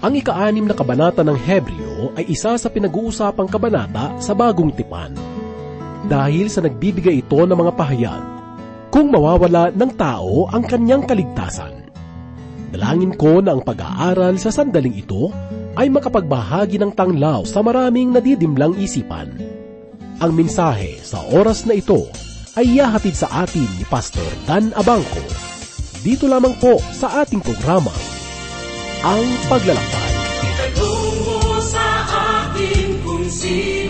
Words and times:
Ang 0.00 0.16
ikaanim 0.16 0.64
na 0.64 0.72
kabanata 0.72 1.20
ng 1.20 1.36
Hebreo 1.36 2.16
ay 2.16 2.24
isa 2.32 2.56
sa 2.56 2.68
pinag-uusapang 2.72 3.44
kabanata 3.44 4.16
sa 4.16 4.32
bagong 4.32 4.72
tipan. 4.72 5.12
Dahil 6.08 6.48
sa 6.48 6.64
nagbibigay 6.64 7.20
ito 7.20 7.36
ng 7.44 7.52
mga 7.52 7.72
pahayag, 7.76 8.24
kung 8.88 9.12
mawawala 9.12 9.68
ng 9.68 9.92
tao 10.00 10.48
ang 10.48 10.64
kanyang 10.64 11.04
kaligtasan. 11.04 11.92
Dalangin 12.72 13.12
ko 13.12 13.44
na 13.44 13.52
ang 13.52 13.60
pag-aaral 13.60 14.40
sa 14.40 14.48
sandaling 14.48 14.96
ito 14.96 15.28
ay 15.76 15.92
makapagbahagi 15.92 16.80
ng 16.80 16.96
tanglaw 16.96 17.44
sa 17.44 17.60
maraming 17.60 18.16
nadidimlang 18.16 18.80
isipan. 18.80 19.28
Ang 20.24 20.32
mensahe 20.32 20.96
sa 21.04 21.20
oras 21.28 21.68
na 21.68 21.76
ito 21.76 22.08
ay 22.56 22.80
ihahatid 22.80 23.14
sa 23.14 23.44
atin 23.44 23.68
ni 23.76 23.84
Pastor 23.84 24.26
Dan 24.48 24.72
Abangco. 24.72 25.22
Dito 26.00 26.24
lamang 26.24 26.56
po 26.56 26.80
sa 26.96 27.20
ating 27.20 27.44
programa, 27.44 27.92
Ang 29.00 29.24
Paglalakbay. 29.48 30.12
Itanong 30.44 31.16
mo 31.24 31.56
sa 31.64 32.04
akin 32.52 33.00
kung 33.00 33.24
sino 33.32 33.89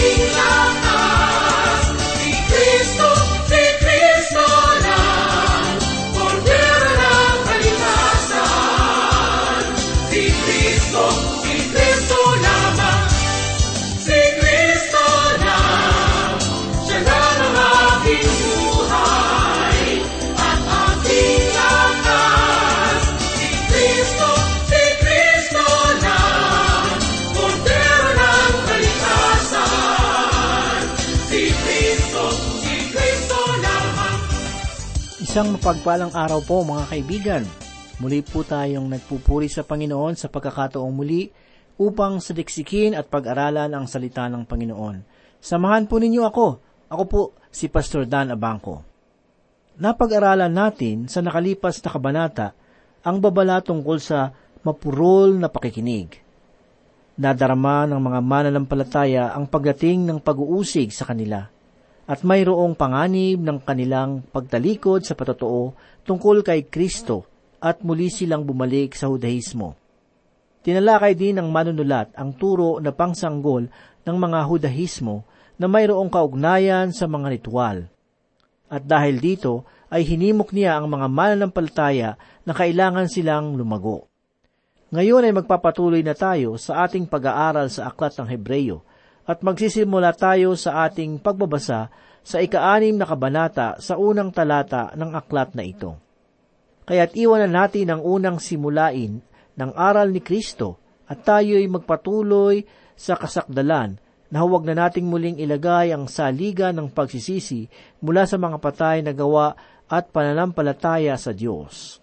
Si 0.00 0.59
Isang 35.30 35.54
mapagpalang 35.54 36.10
araw 36.10 36.42
po 36.42 36.66
mga 36.66 36.90
kaibigan. 36.90 37.46
Muli 38.02 38.18
po 38.18 38.42
tayong 38.42 38.90
nagpupuri 38.90 39.46
sa 39.46 39.62
Panginoon 39.62 40.18
sa 40.18 40.26
pagkakataong 40.26 40.90
muli 40.90 41.30
upang 41.78 42.18
sadiksikin 42.18 42.98
at 42.98 43.06
pag-aralan 43.06 43.70
ang 43.70 43.86
salita 43.86 44.26
ng 44.26 44.42
Panginoon. 44.42 45.06
Samahan 45.38 45.86
po 45.86 46.02
ninyo 46.02 46.26
ako. 46.26 46.46
Ako 46.90 47.02
po 47.06 47.22
si 47.46 47.70
Pastor 47.70 48.10
Dan 48.10 48.34
Abangco. 48.34 48.82
Napag-aralan 49.78 50.50
natin 50.50 51.06
sa 51.06 51.22
nakalipas 51.22 51.78
na 51.78 51.94
kabanata 51.94 52.48
ang 53.06 53.22
babala 53.22 53.62
tungkol 53.62 54.02
sa 54.02 54.34
mapurol 54.66 55.38
na 55.38 55.46
pakikinig. 55.46 56.10
Nadarama 57.22 57.86
ng 57.86 58.02
mga 58.02 58.18
mananampalataya 58.18 59.30
ang 59.30 59.46
pagdating 59.46 60.10
ng 60.10 60.18
pag-uusig 60.18 60.90
sa 60.90 61.06
kanila 61.06 61.59
at 62.10 62.26
mayroong 62.26 62.74
panganib 62.74 63.38
ng 63.38 63.62
kanilang 63.62 64.26
pagtalikod 64.34 65.06
sa 65.06 65.14
patotoo 65.14 65.78
tungkol 66.02 66.42
kay 66.42 66.66
Kristo 66.66 67.22
at 67.62 67.86
muli 67.86 68.10
silang 68.10 68.42
bumalik 68.42 68.98
sa 68.98 69.06
Hudahismo. 69.06 69.78
Tinalakay 70.66 71.14
din 71.14 71.38
ng 71.38 71.46
manunulat 71.46 72.10
ang 72.18 72.34
turo 72.34 72.82
na 72.82 72.90
pangsanggol 72.90 73.70
ng 74.02 74.16
mga 74.18 74.38
Hudahismo 74.42 75.22
na 75.54 75.70
mayroong 75.70 76.10
kaugnayan 76.10 76.90
sa 76.90 77.06
mga 77.06 77.30
ritual. 77.30 77.86
At 78.66 78.90
dahil 78.90 79.22
dito 79.22 79.70
ay 79.86 80.02
hinimok 80.02 80.50
niya 80.50 80.82
ang 80.82 80.90
mga 80.90 81.06
mananampalataya 81.06 82.18
na 82.42 82.52
kailangan 82.58 83.06
silang 83.06 83.54
lumago. 83.54 84.10
Ngayon 84.90 85.30
ay 85.30 85.32
magpapatuloy 85.38 86.02
na 86.02 86.18
tayo 86.18 86.58
sa 86.58 86.82
ating 86.82 87.06
pag-aaral 87.06 87.70
sa 87.70 87.86
Aklat 87.86 88.18
ng 88.18 88.26
Hebreyo 88.26 88.82
At 89.30 89.46
magsisimula 89.46 90.10
tayo 90.18 90.58
sa 90.58 90.90
ating 90.90 91.22
pagbabasa 91.22 91.86
sa 92.26 92.36
ikaanim 92.42 92.98
na 92.98 93.06
kabanata 93.06 93.78
sa 93.78 93.94
unang 93.94 94.34
talata 94.34 94.90
ng 94.98 95.10
aklat 95.14 95.54
na 95.54 95.62
ito. 95.62 95.94
Kaya't 96.82 97.14
iwanan 97.14 97.54
natin 97.54 97.94
ang 97.94 98.02
unang 98.02 98.42
simulain 98.42 99.22
ng 99.54 99.70
aral 99.78 100.10
ni 100.10 100.18
Kristo 100.18 100.82
at 101.06 101.22
tayo'y 101.22 101.70
magpatuloy 101.70 102.66
sa 102.98 103.14
kasakdalan 103.14 104.02
na 104.34 104.38
huwag 104.42 104.66
na 104.66 104.74
nating 104.74 105.06
muling 105.06 105.38
ilagay 105.38 105.94
ang 105.94 106.10
saliga 106.10 106.74
ng 106.74 106.90
pagsisisi 106.90 107.70
mula 108.02 108.26
sa 108.26 108.34
mga 108.34 108.58
patay 108.58 108.98
na 109.06 109.14
gawa 109.14 109.54
at 109.86 110.10
pananampalataya 110.10 111.14
sa 111.14 111.30
Diyos. 111.30 112.02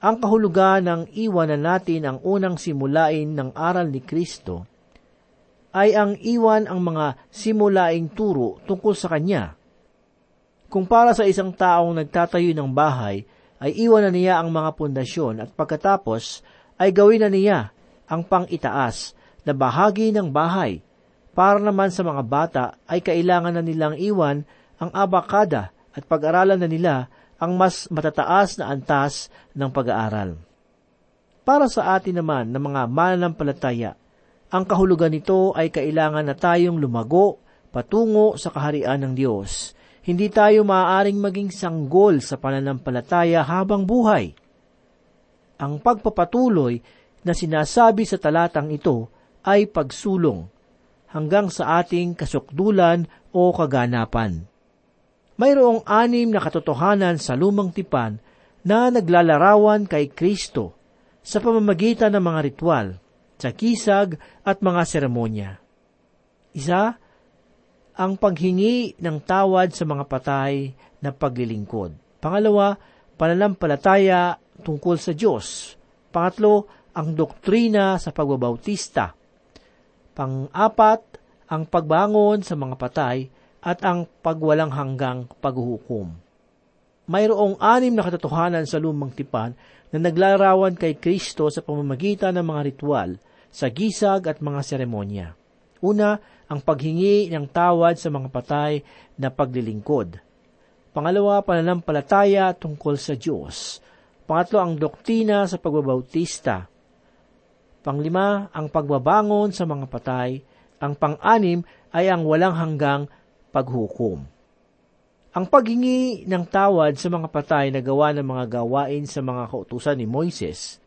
Ang 0.00 0.16
kahulugan 0.24 0.88
ng 0.88 1.02
iwanan 1.12 1.68
natin 1.68 2.08
ang 2.08 2.18
unang 2.24 2.56
simulain 2.56 3.36
ng 3.36 3.52
aral 3.52 3.92
ni 3.92 4.00
Kristo 4.00 4.69
ay 5.70 5.94
ang 5.94 6.18
iwan 6.18 6.66
ang 6.66 6.82
mga 6.82 7.18
simulaing 7.30 8.10
turo 8.10 8.58
tungkol 8.66 8.94
sa 8.94 9.10
Kanya. 9.10 9.54
Kung 10.70 10.86
para 10.86 11.14
sa 11.14 11.26
isang 11.26 11.50
taong 11.50 11.98
nagtatayo 11.98 12.54
ng 12.54 12.70
bahay, 12.70 13.26
ay 13.60 13.76
iwan 13.76 14.08
na 14.08 14.10
niya 14.14 14.34
ang 14.40 14.48
mga 14.50 14.70
pundasyon 14.74 15.44
at 15.44 15.50
pagkatapos 15.52 16.40
ay 16.80 16.90
gawin 16.94 17.20
na 17.20 17.30
niya 17.30 17.58
ang 18.08 18.24
pang-itaas 18.24 19.12
na 19.44 19.52
bahagi 19.52 20.10
ng 20.10 20.32
bahay. 20.32 20.80
Para 21.36 21.60
naman 21.60 21.92
sa 21.92 22.02
mga 22.02 22.22
bata 22.24 22.64
ay 22.88 23.04
kailangan 23.04 23.54
na 23.54 23.62
nilang 23.62 23.94
iwan 24.00 24.42
ang 24.80 24.90
abakada 24.96 25.70
at 25.92 26.02
pag-aralan 26.08 26.58
na 26.58 26.68
nila 26.70 26.94
ang 27.36 27.54
mas 27.56 27.86
matataas 27.92 28.56
na 28.56 28.72
antas 28.72 29.28
ng 29.52 29.68
pag-aaral. 29.68 30.40
Para 31.44 31.68
sa 31.68 31.96
atin 31.96 32.20
naman 32.20 32.52
na 32.52 32.60
mga 32.60 32.88
mananampalataya, 32.88 33.99
ang 34.50 34.66
kahulugan 34.66 35.14
nito 35.14 35.54
ay 35.54 35.70
kailangan 35.70 36.26
na 36.26 36.34
tayong 36.34 36.82
lumago 36.82 37.38
patungo 37.70 38.34
sa 38.34 38.50
kaharian 38.50 38.98
ng 38.98 39.14
Diyos. 39.14 39.78
Hindi 40.02 40.26
tayo 40.26 40.66
maaaring 40.66 41.22
maging 41.22 41.50
sanggol 41.54 42.18
sa 42.18 42.34
pananampalataya 42.34 43.46
habang 43.46 43.86
buhay. 43.86 44.34
Ang 45.62 45.78
pagpapatuloy 45.78 46.82
na 47.22 47.30
sinasabi 47.30 48.02
sa 48.02 48.18
talatang 48.18 48.74
ito 48.74 49.06
ay 49.46 49.70
pagsulong 49.70 50.50
hanggang 51.14 51.46
sa 51.46 51.78
ating 51.78 52.18
kasukdulan 52.18 53.06
o 53.30 53.54
kaganapan. 53.54 54.50
Mayroong 55.38 55.86
anim 55.86 56.28
na 56.28 56.42
katotohanan 56.42 57.16
sa 57.16 57.38
lumang 57.38 57.70
tipan 57.70 58.18
na 58.66 58.92
naglalarawan 58.92 59.88
kay 59.88 60.10
Kristo 60.12 60.76
sa 61.24 61.40
pamamagitan 61.40 62.12
ng 62.12 62.24
mga 62.24 62.40
ritual 62.44 62.99
sa 63.40 63.50
kisag 63.56 64.20
at 64.44 64.60
mga 64.60 64.82
seremonya. 64.84 65.50
Isa, 66.52 66.94
ang 67.96 68.12
paghingi 68.16 68.96
ng 69.00 69.16
tawad 69.24 69.72
sa 69.72 69.84
mga 69.84 70.04
patay 70.08 70.72
na 71.00 71.10
paglilingkod. 71.12 72.20
Pangalawa, 72.20 72.76
pananampalataya 73.16 74.36
tungkol 74.60 74.96
sa 75.00 75.12
Diyos. 75.16 75.76
Pangatlo, 76.12 76.68
ang 76.96 77.14
doktrina 77.16 77.96
sa 77.96 78.10
pagbabautista. 78.10 79.14
Pang-apat, 80.16 81.00
ang 81.50 81.66
pagbangon 81.66 82.46
sa 82.46 82.54
mga 82.54 82.74
patay 82.78 83.26
at 83.60 83.82
ang 83.84 84.06
pagwalang 84.24 84.72
hanggang 84.72 85.28
paghuhukom. 85.42 86.14
Mayroong 87.10 87.58
anim 87.58 87.90
na 87.90 88.06
katotohanan 88.06 88.64
sa 88.70 88.78
lumang 88.78 89.10
tipan 89.10 89.58
na 89.90 89.98
naglarawan 89.98 90.78
kay 90.78 90.94
Kristo 90.96 91.50
sa 91.50 91.58
pamamagitan 91.58 92.38
ng 92.38 92.46
mga 92.46 92.60
ritual 92.70 93.10
sa 93.50 93.66
gisag 93.68 94.30
at 94.30 94.38
mga 94.38 94.60
seremonya. 94.62 95.28
Una, 95.82 96.16
ang 96.46 96.60
paghingi 96.62 97.30
ng 97.30 97.46
tawad 97.50 97.98
sa 97.98 98.08
mga 98.08 98.28
patay 98.30 98.82
na 99.18 99.28
paglilingkod. 99.30 100.18
Pangalawa, 100.90 101.42
pananampalataya 101.42 102.50
tungkol 102.54 102.98
sa 102.98 103.14
Diyos. 103.14 103.78
Pangatlo, 104.26 104.58
ang 104.58 104.74
doktina 104.74 105.46
sa 105.46 105.58
pagbabautista. 105.58 106.66
Panglima, 107.80 108.50
ang 108.50 108.66
pagbabangon 108.66 109.54
sa 109.54 109.66
mga 109.66 109.86
patay. 109.86 110.42
Ang 110.82 110.98
pang-anim 110.98 111.62
ay 111.94 112.10
ang 112.10 112.26
walang 112.26 112.54
hanggang 112.54 113.06
paghukom. 113.54 114.26
Ang 115.30 115.44
paghingi 115.46 116.26
ng 116.26 116.44
tawad 116.50 116.98
sa 116.98 117.06
mga 117.06 117.30
patay 117.30 117.70
na 117.70 117.78
gawa 117.78 118.10
ng 118.10 118.26
mga 118.26 118.44
gawain 118.58 119.06
sa 119.06 119.22
mga 119.22 119.46
kautusan 119.46 120.02
ni 120.02 120.06
Moises 120.10 120.79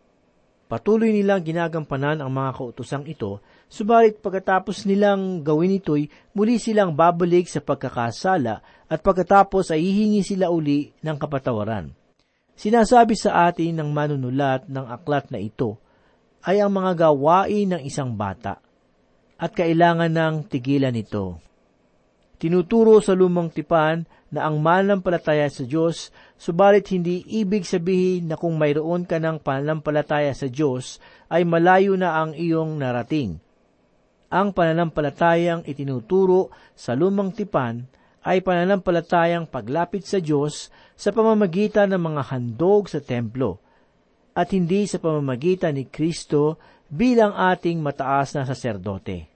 Patuloy 0.63 1.11
nilang 1.11 1.43
ginagampanan 1.43 2.23
ang 2.23 2.31
mga 2.31 2.51
kautusang 2.55 3.05
ito, 3.05 3.43
subalit 3.67 4.23
pagkatapos 4.23 4.87
nilang 4.87 5.43
gawin 5.43 5.77
ito'y 5.77 6.07
muli 6.33 6.57
silang 6.57 6.95
babalik 6.95 7.45
sa 7.45 7.59
pagkakasala 7.59 8.63
at 8.87 8.99
pagkatapos 9.03 9.69
ay 9.75 9.83
hihingi 9.83 10.23
sila 10.23 10.49
uli 10.49 10.89
ng 11.03 11.17
kapatawaran. 11.19 11.91
Sinasabi 12.53 13.17
sa 13.17 13.49
atin 13.49 13.81
ng 13.81 13.89
manunulat 13.91 14.69
ng 14.69 14.85
aklat 14.87 15.29
na 15.33 15.41
ito 15.41 15.77
ay 16.45 16.63
ang 16.63 16.71
mga 16.71 17.09
gawain 17.09 17.75
ng 17.75 17.81
isang 17.83 18.13
bata 18.13 18.61
at 19.35 19.51
kailangan 19.51 20.11
ng 20.11 20.33
tigilan 20.47 20.95
ito. 20.95 21.39
Tinuturo 22.41 22.99
sa 22.99 23.15
lumang 23.15 23.53
tipan 23.53 24.03
na 24.33 24.49
ang 24.49 24.57
mananampalataya 24.57 25.45
sa 25.47 25.63
Diyos, 25.63 26.09
subalit 26.35 26.89
hindi 26.89 27.21
ibig 27.29 27.63
sabihin 27.63 28.27
na 28.27 28.35
kung 28.35 28.57
mayroon 28.57 29.05
ka 29.05 29.21
ng 29.21 29.39
pananampalataya 29.39 30.33
sa 30.33 30.49
Diyos, 30.49 30.97
ay 31.29 31.45
malayo 31.45 31.93
na 31.93 32.17
ang 32.17 32.33
iyong 32.33 32.81
narating. 32.81 33.37
Ang 34.33 34.49
pananampalatayang 34.49 35.69
itinuturo 35.69 36.49
sa 36.73 36.97
lumang 36.97 37.29
tipan 37.29 37.85
ay 38.25 38.41
pananampalatayang 38.41 39.45
paglapit 39.45 40.07
sa 40.07 40.17
Diyos 40.17 40.73
sa 40.97 41.13
pamamagitan 41.13 41.93
ng 41.93 42.01
mga 42.01 42.21
handog 42.33 42.89
sa 42.89 42.97
templo, 43.03 43.61
at 44.33 44.49
hindi 44.49 44.89
sa 44.89 44.97
pamamagitan 44.97 45.77
ni 45.77 45.85
Kristo 45.85 46.57
bilang 46.89 47.37
ating 47.37 47.77
mataas 47.77 48.33
na 48.33 48.49
saserdote. 48.49 49.32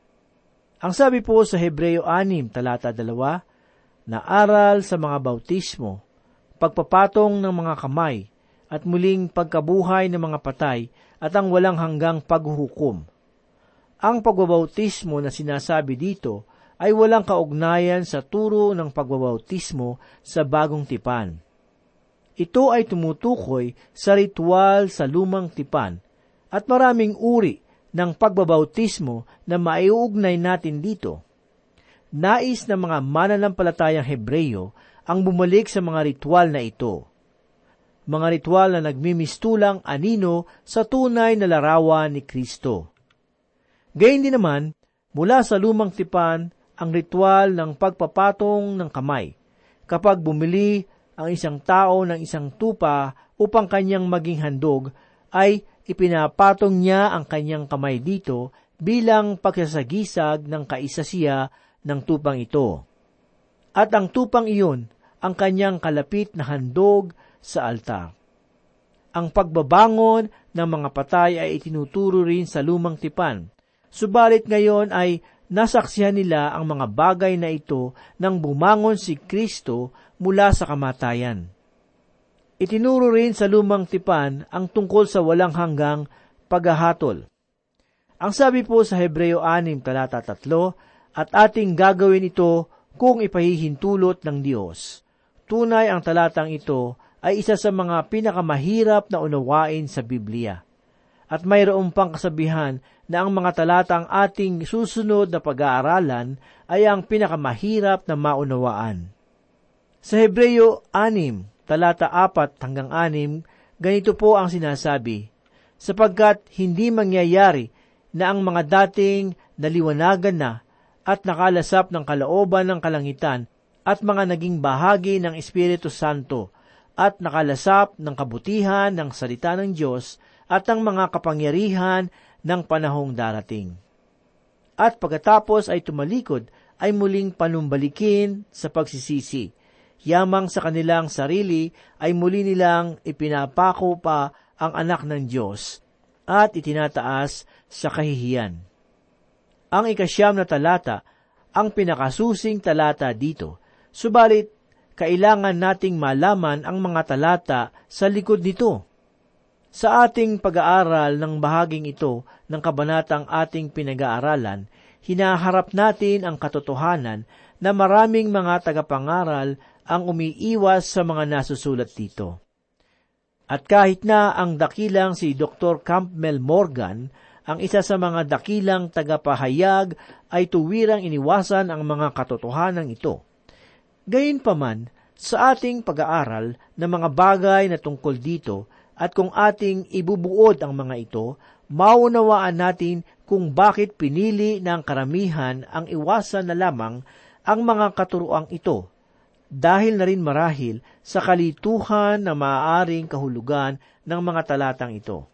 Ang 0.77 0.93
sabi 0.93 1.25
po 1.25 1.41
sa 1.41 1.57
Hebreo 1.57 2.05
6, 2.05 2.53
talata 2.53 2.93
2, 2.93 3.01
na 4.05 4.21
aral 4.21 4.85
sa 4.85 4.93
mga 4.93 5.17
bautismo, 5.17 6.05
pagpapatong 6.61 7.41
ng 7.41 7.49
mga 7.49 7.73
kamay, 7.81 8.29
at 8.69 8.85
muling 8.85 9.25
pagkabuhay 9.25 10.05
ng 10.05 10.21
mga 10.21 10.37
patay 10.37 10.93
at 11.17 11.33
ang 11.33 11.49
walang 11.49 11.81
hanggang 11.81 12.21
paghuhukom. 12.21 13.09
Ang 13.97 14.17
pagbabautismo 14.21 15.17
na 15.17 15.33
sinasabi 15.33 15.97
dito 15.97 16.45
ay 16.77 16.93
walang 16.93 17.25
kaugnayan 17.25 18.05
sa 18.05 18.21
turo 18.21 18.77
ng 18.77 18.93
pagbabautismo 18.93 19.97
sa 20.21 20.45
bagong 20.45 20.85
tipan. 20.85 21.41
Ito 22.37 22.69
ay 22.69 22.85
tumutukoy 22.85 23.73
sa 23.97 24.13
ritual 24.13 24.93
sa 24.93 25.09
lumang 25.09 25.49
tipan 25.49 25.97
at 26.53 26.69
maraming 26.69 27.17
uri 27.17 27.65
ng 27.97 28.13
pagbabautismo 28.13 29.25
na 29.49 29.57
maiuugnay 29.57 30.37
natin 30.37 30.85
dito. 30.85 31.25
Nais 32.13 32.69
ng 32.69 32.77
mga 32.77 33.01
mananampalatayang 33.01 34.05
Hebreyo 34.05 34.77
ang 35.09 35.25
bumalik 35.25 35.65
sa 35.65 35.81
mga 35.81 36.05
ritual 36.05 36.53
na 36.53 36.61
ito. 36.61 37.09
Mga 38.05 38.27
ritual 38.39 38.69
na 38.77 38.81
nagmimistulang 38.85 39.81
anino 39.81 40.45
sa 40.61 40.85
tunay 40.85 41.35
na 41.35 41.49
larawan 41.49 42.13
ni 42.13 42.21
Kristo. 42.23 42.93
Gayun 43.97 44.23
din 44.23 44.37
naman, 44.37 44.71
mula 45.11 45.41
sa 45.41 45.57
lumang 45.57 45.89
tipan, 45.91 46.53
ang 46.77 46.89
ritual 46.93 47.57
ng 47.57 47.73
pagpapatong 47.73 48.77
ng 48.77 48.89
kamay. 48.93 49.33
Kapag 49.89 50.21
bumili 50.21 50.85
ang 51.17 51.33
isang 51.33 51.57
tao 51.57 52.05
ng 52.05 52.21
isang 52.21 52.53
tupa 52.53 53.17
upang 53.35 53.65
kanyang 53.65 54.05
maging 54.05 54.39
handog, 54.45 54.93
ay 55.33 55.65
ipinapatong 55.87 56.83
niya 56.83 57.15
ang 57.15 57.23
kanyang 57.23 57.65
kamay 57.65 58.03
dito 58.03 58.51
bilang 58.77 59.39
pagsasagisag 59.39 60.45
ng 60.45 60.63
kaisasiya 60.67 61.49
ng 61.87 61.99
tupang 62.03 62.37
ito. 62.37 62.83
At 63.73 63.89
ang 63.95 64.11
tupang 64.11 64.45
iyon 64.45 64.91
ang 65.23 65.33
kanyang 65.33 65.81
kalapit 65.81 66.35
na 66.37 66.45
handog 66.45 67.15
sa 67.41 67.71
altar. 67.71 68.13
Ang 69.17 69.33
pagbabangon 69.33 70.29
ng 70.53 70.67
mga 70.67 70.89
patay 70.93 71.41
ay 71.41 71.57
itinuturo 71.57 72.21
rin 72.21 72.45
sa 72.45 72.61
lumang 72.61 73.01
tipan. 73.01 73.49
Subalit 73.89 74.45
ngayon 74.45 74.93
ay 74.93 75.25
nasaksihan 75.49 76.13
nila 76.13 76.53
ang 76.53 76.69
mga 76.69 76.85
bagay 76.91 77.33
na 77.39 77.49
ito 77.49 77.97
nang 78.21 78.37
bumangon 78.37 78.99
si 78.99 79.17
Kristo 79.17 79.89
mula 80.21 80.53
sa 80.53 80.69
kamatayan. 80.69 81.56
Itinuro 82.57 83.13
rin 83.13 83.37
sa 83.37 83.45
lumang 83.45 83.85
tipan 83.85 84.41
ang 84.49 84.65
tungkol 84.65 85.05
sa 85.05 85.21
walang 85.21 85.53
hanggang 85.53 86.09
paghahatol. 86.49 87.29
Ang 88.17 88.33
sabi 88.33 88.65
po 88.65 88.81
sa 88.81 88.97
Hebreo 88.97 89.45
6 89.45 89.85
talata 89.85 90.25
3, 90.25 90.41
at 91.17 91.29
ating 91.33 91.77
gagawin 91.77 92.29
ito 92.29 92.65
kung 92.97 93.21
ipahihintulot 93.21 94.25
ng 94.25 94.37
Diyos. 94.41 95.05
Tunay 95.45 95.89
ang 95.89 96.01
talatang 96.01 96.49
ito 96.49 96.97
ay 97.21 97.45
isa 97.45 97.53
sa 97.57 97.69
mga 97.69 98.09
pinakamahirap 98.09 99.13
na 99.13 99.21
unawain 99.21 99.85
sa 99.85 100.01
Biblia. 100.01 100.65
At 101.29 101.45
mayroong 101.45 101.93
pang 101.93 102.09
kasabihan 102.09 102.81
na 103.05 103.21
ang 103.21 103.33
mga 103.37 103.53
talatang 103.53 104.05
ating 104.09 104.65
susunod 104.65 105.29
na 105.29 105.37
pag-aaralan 105.37 106.41
ay 106.65 106.89
ang 106.89 107.05
pinakamahirap 107.05 108.09
na 108.09 108.17
maunawaan. 108.17 109.13
Sa 110.01 110.17
Hebreyo 110.17 110.85
6, 110.89 111.56
talata 111.67 112.07
4 112.07 112.63
hanggang 112.63 112.89
6, 112.89 113.43
ganito 113.83 114.15
po 114.15 114.39
ang 114.39 114.47
sinasabi, 114.47 115.27
sapagkat 115.75 116.41
hindi 116.55 116.89
mangyayari 116.89 117.69
na 118.15 118.31
ang 118.31 118.41
mga 118.41 118.63
dating 118.65 119.35
naliwanagan 119.59 120.37
na 120.39 120.51
at 121.03 121.27
nakalasap 121.27 121.91
ng 121.91 122.03
kalooban 122.07 122.71
ng 122.71 122.79
kalangitan 122.79 123.45
at 123.87 124.03
mga 124.03 124.35
naging 124.35 124.59
bahagi 124.63 125.19
ng 125.19 125.35
Espiritu 125.35 125.87
Santo 125.87 126.51
at 126.97 127.21
nakalasap 127.21 127.95
ng 128.01 128.15
kabutihan 128.17 128.89
ng 128.91 129.13
salita 129.13 129.53
ng 129.53 129.71
Diyos 129.71 130.17
at 130.49 130.65
ng 130.65 130.81
mga 130.81 131.13
kapangyarihan 131.13 132.09
ng 132.41 132.61
panahong 132.65 133.13
darating. 133.13 133.77
At 134.75 134.97
pagkatapos 134.97 135.69
ay 135.69 135.85
tumalikod, 135.85 136.49
ay 136.77 136.93
muling 136.93 137.33
panumbalikin 137.33 138.45
sa 138.53 138.69
pagsisisi. 138.69 139.49
Yamang 140.07 140.47
sa 140.47 140.63
kanilang 140.63 141.11
sarili 141.11 141.67
ay 141.99 142.15
muli 142.15 142.47
nilang 142.47 142.95
ipinapako 143.03 143.99
pa 143.99 144.31
ang 144.55 144.71
anak 144.71 145.03
ng 145.03 145.27
Diyos 145.27 145.83
at 146.23 146.55
itinataas 146.55 147.43
sa 147.67 147.91
kahihiyan. 147.91 148.55
Ang 149.67 149.85
ikasyam 149.91 150.39
na 150.39 150.47
talata 150.47 151.03
ang 151.51 151.75
pinakasusing 151.75 152.63
talata 152.63 153.11
dito, 153.11 153.59
subalit 153.91 154.47
kailangan 154.95 155.57
nating 155.57 155.99
malaman 155.99 156.63
ang 156.63 156.79
mga 156.79 157.01
talata 157.03 157.61
sa 157.91 158.07
likod 158.07 158.39
nito. 158.39 158.87
Sa 159.73 160.07
ating 160.07 160.39
pag-aaral 160.39 161.19
ng 161.19 161.37
bahaging 161.43 161.85
ito 161.89 162.23
ng 162.47 162.61
kabanatang 162.63 163.27
ating 163.27 163.73
pinag-aaralan, 163.75 164.71
hinaharap 165.03 165.75
natin 165.75 166.23
ang 166.23 166.39
katotohanan 166.39 167.27
na 167.57 167.73
maraming 167.73 168.29
mga 168.29 168.69
tagapangaral 168.69 169.57
ang 169.87 170.11
umiiwas 170.11 170.83
sa 170.83 171.07
mga 171.07 171.23
nasusulat 171.25 171.89
dito. 171.95 172.43
At 173.47 173.63
kahit 173.63 174.03
na 174.03 174.35
ang 174.35 174.59
dakilang 174.59 175.15
si 175.15 175.31
Dr. 175.31 175.79
Campbell 175.79 176.43
Morgan, 176.43 177.07
ang 177.47 177.63
isa 177.63 177.79
sa 177.79 177.95
mga 177.95 178.27
dakilang 178.27 178.91
tagapahayag, 178.91 179.95
ay 180.27 180.51
tuwirang 180.51 180.99
iniwasan 180.99 181.71
ang 181.71 181.87
mga 181.87 182.11
katotohanan 182.11 182.91
ito. 182.91 183.23
Gayunpaman, 184.03 184.91
sa 185.15 185.55
ating 185.55 185.81
pag-aaral 185.81 186.59
ng 186.75 186.89
mga 186.91 187.09
bagay 187.15 187.63
na 187.71 187.79
tungkol 187.79 188.19
dito, 188.19 188.67
at 188.99 189.15
kung 189.15 189.31
ating 189.31 189.87
ibubuod 189.95 190.59
ang 190.59 190.75
mga 190.75 190.95
ito, 190.99 191.39
maunawaan 191.71 192.59
natin 192.59 193.07
kung 193.23 193.55
bakit 193.55 193.95
pinili 193.95 194.59
ng 194.59 194.83
karamihan 194.83 195.63
ang 195.71 195.87
iwasan 195.87 196.51
na 196.51 196.55
lamang 196.55 196.99
ang 197.47 197.59
mga 197.63 197.95
katuroang 197.95 198.51
ito, 198.51 198.91
dahil 199.47 199.95
na 199.95 200.05
rin 200.07 200.19
marahil 200.19 200.83
sa 201.03 201.23
kalituhan 201.23 202.19
na 202.19 202.35
maaaring 202.35 203.07
kahulugan 203.07 203.79
ng 204.03 204.19
mga 204.19 204.41
talatang 204.43 204.95
ito. 204.95 205.27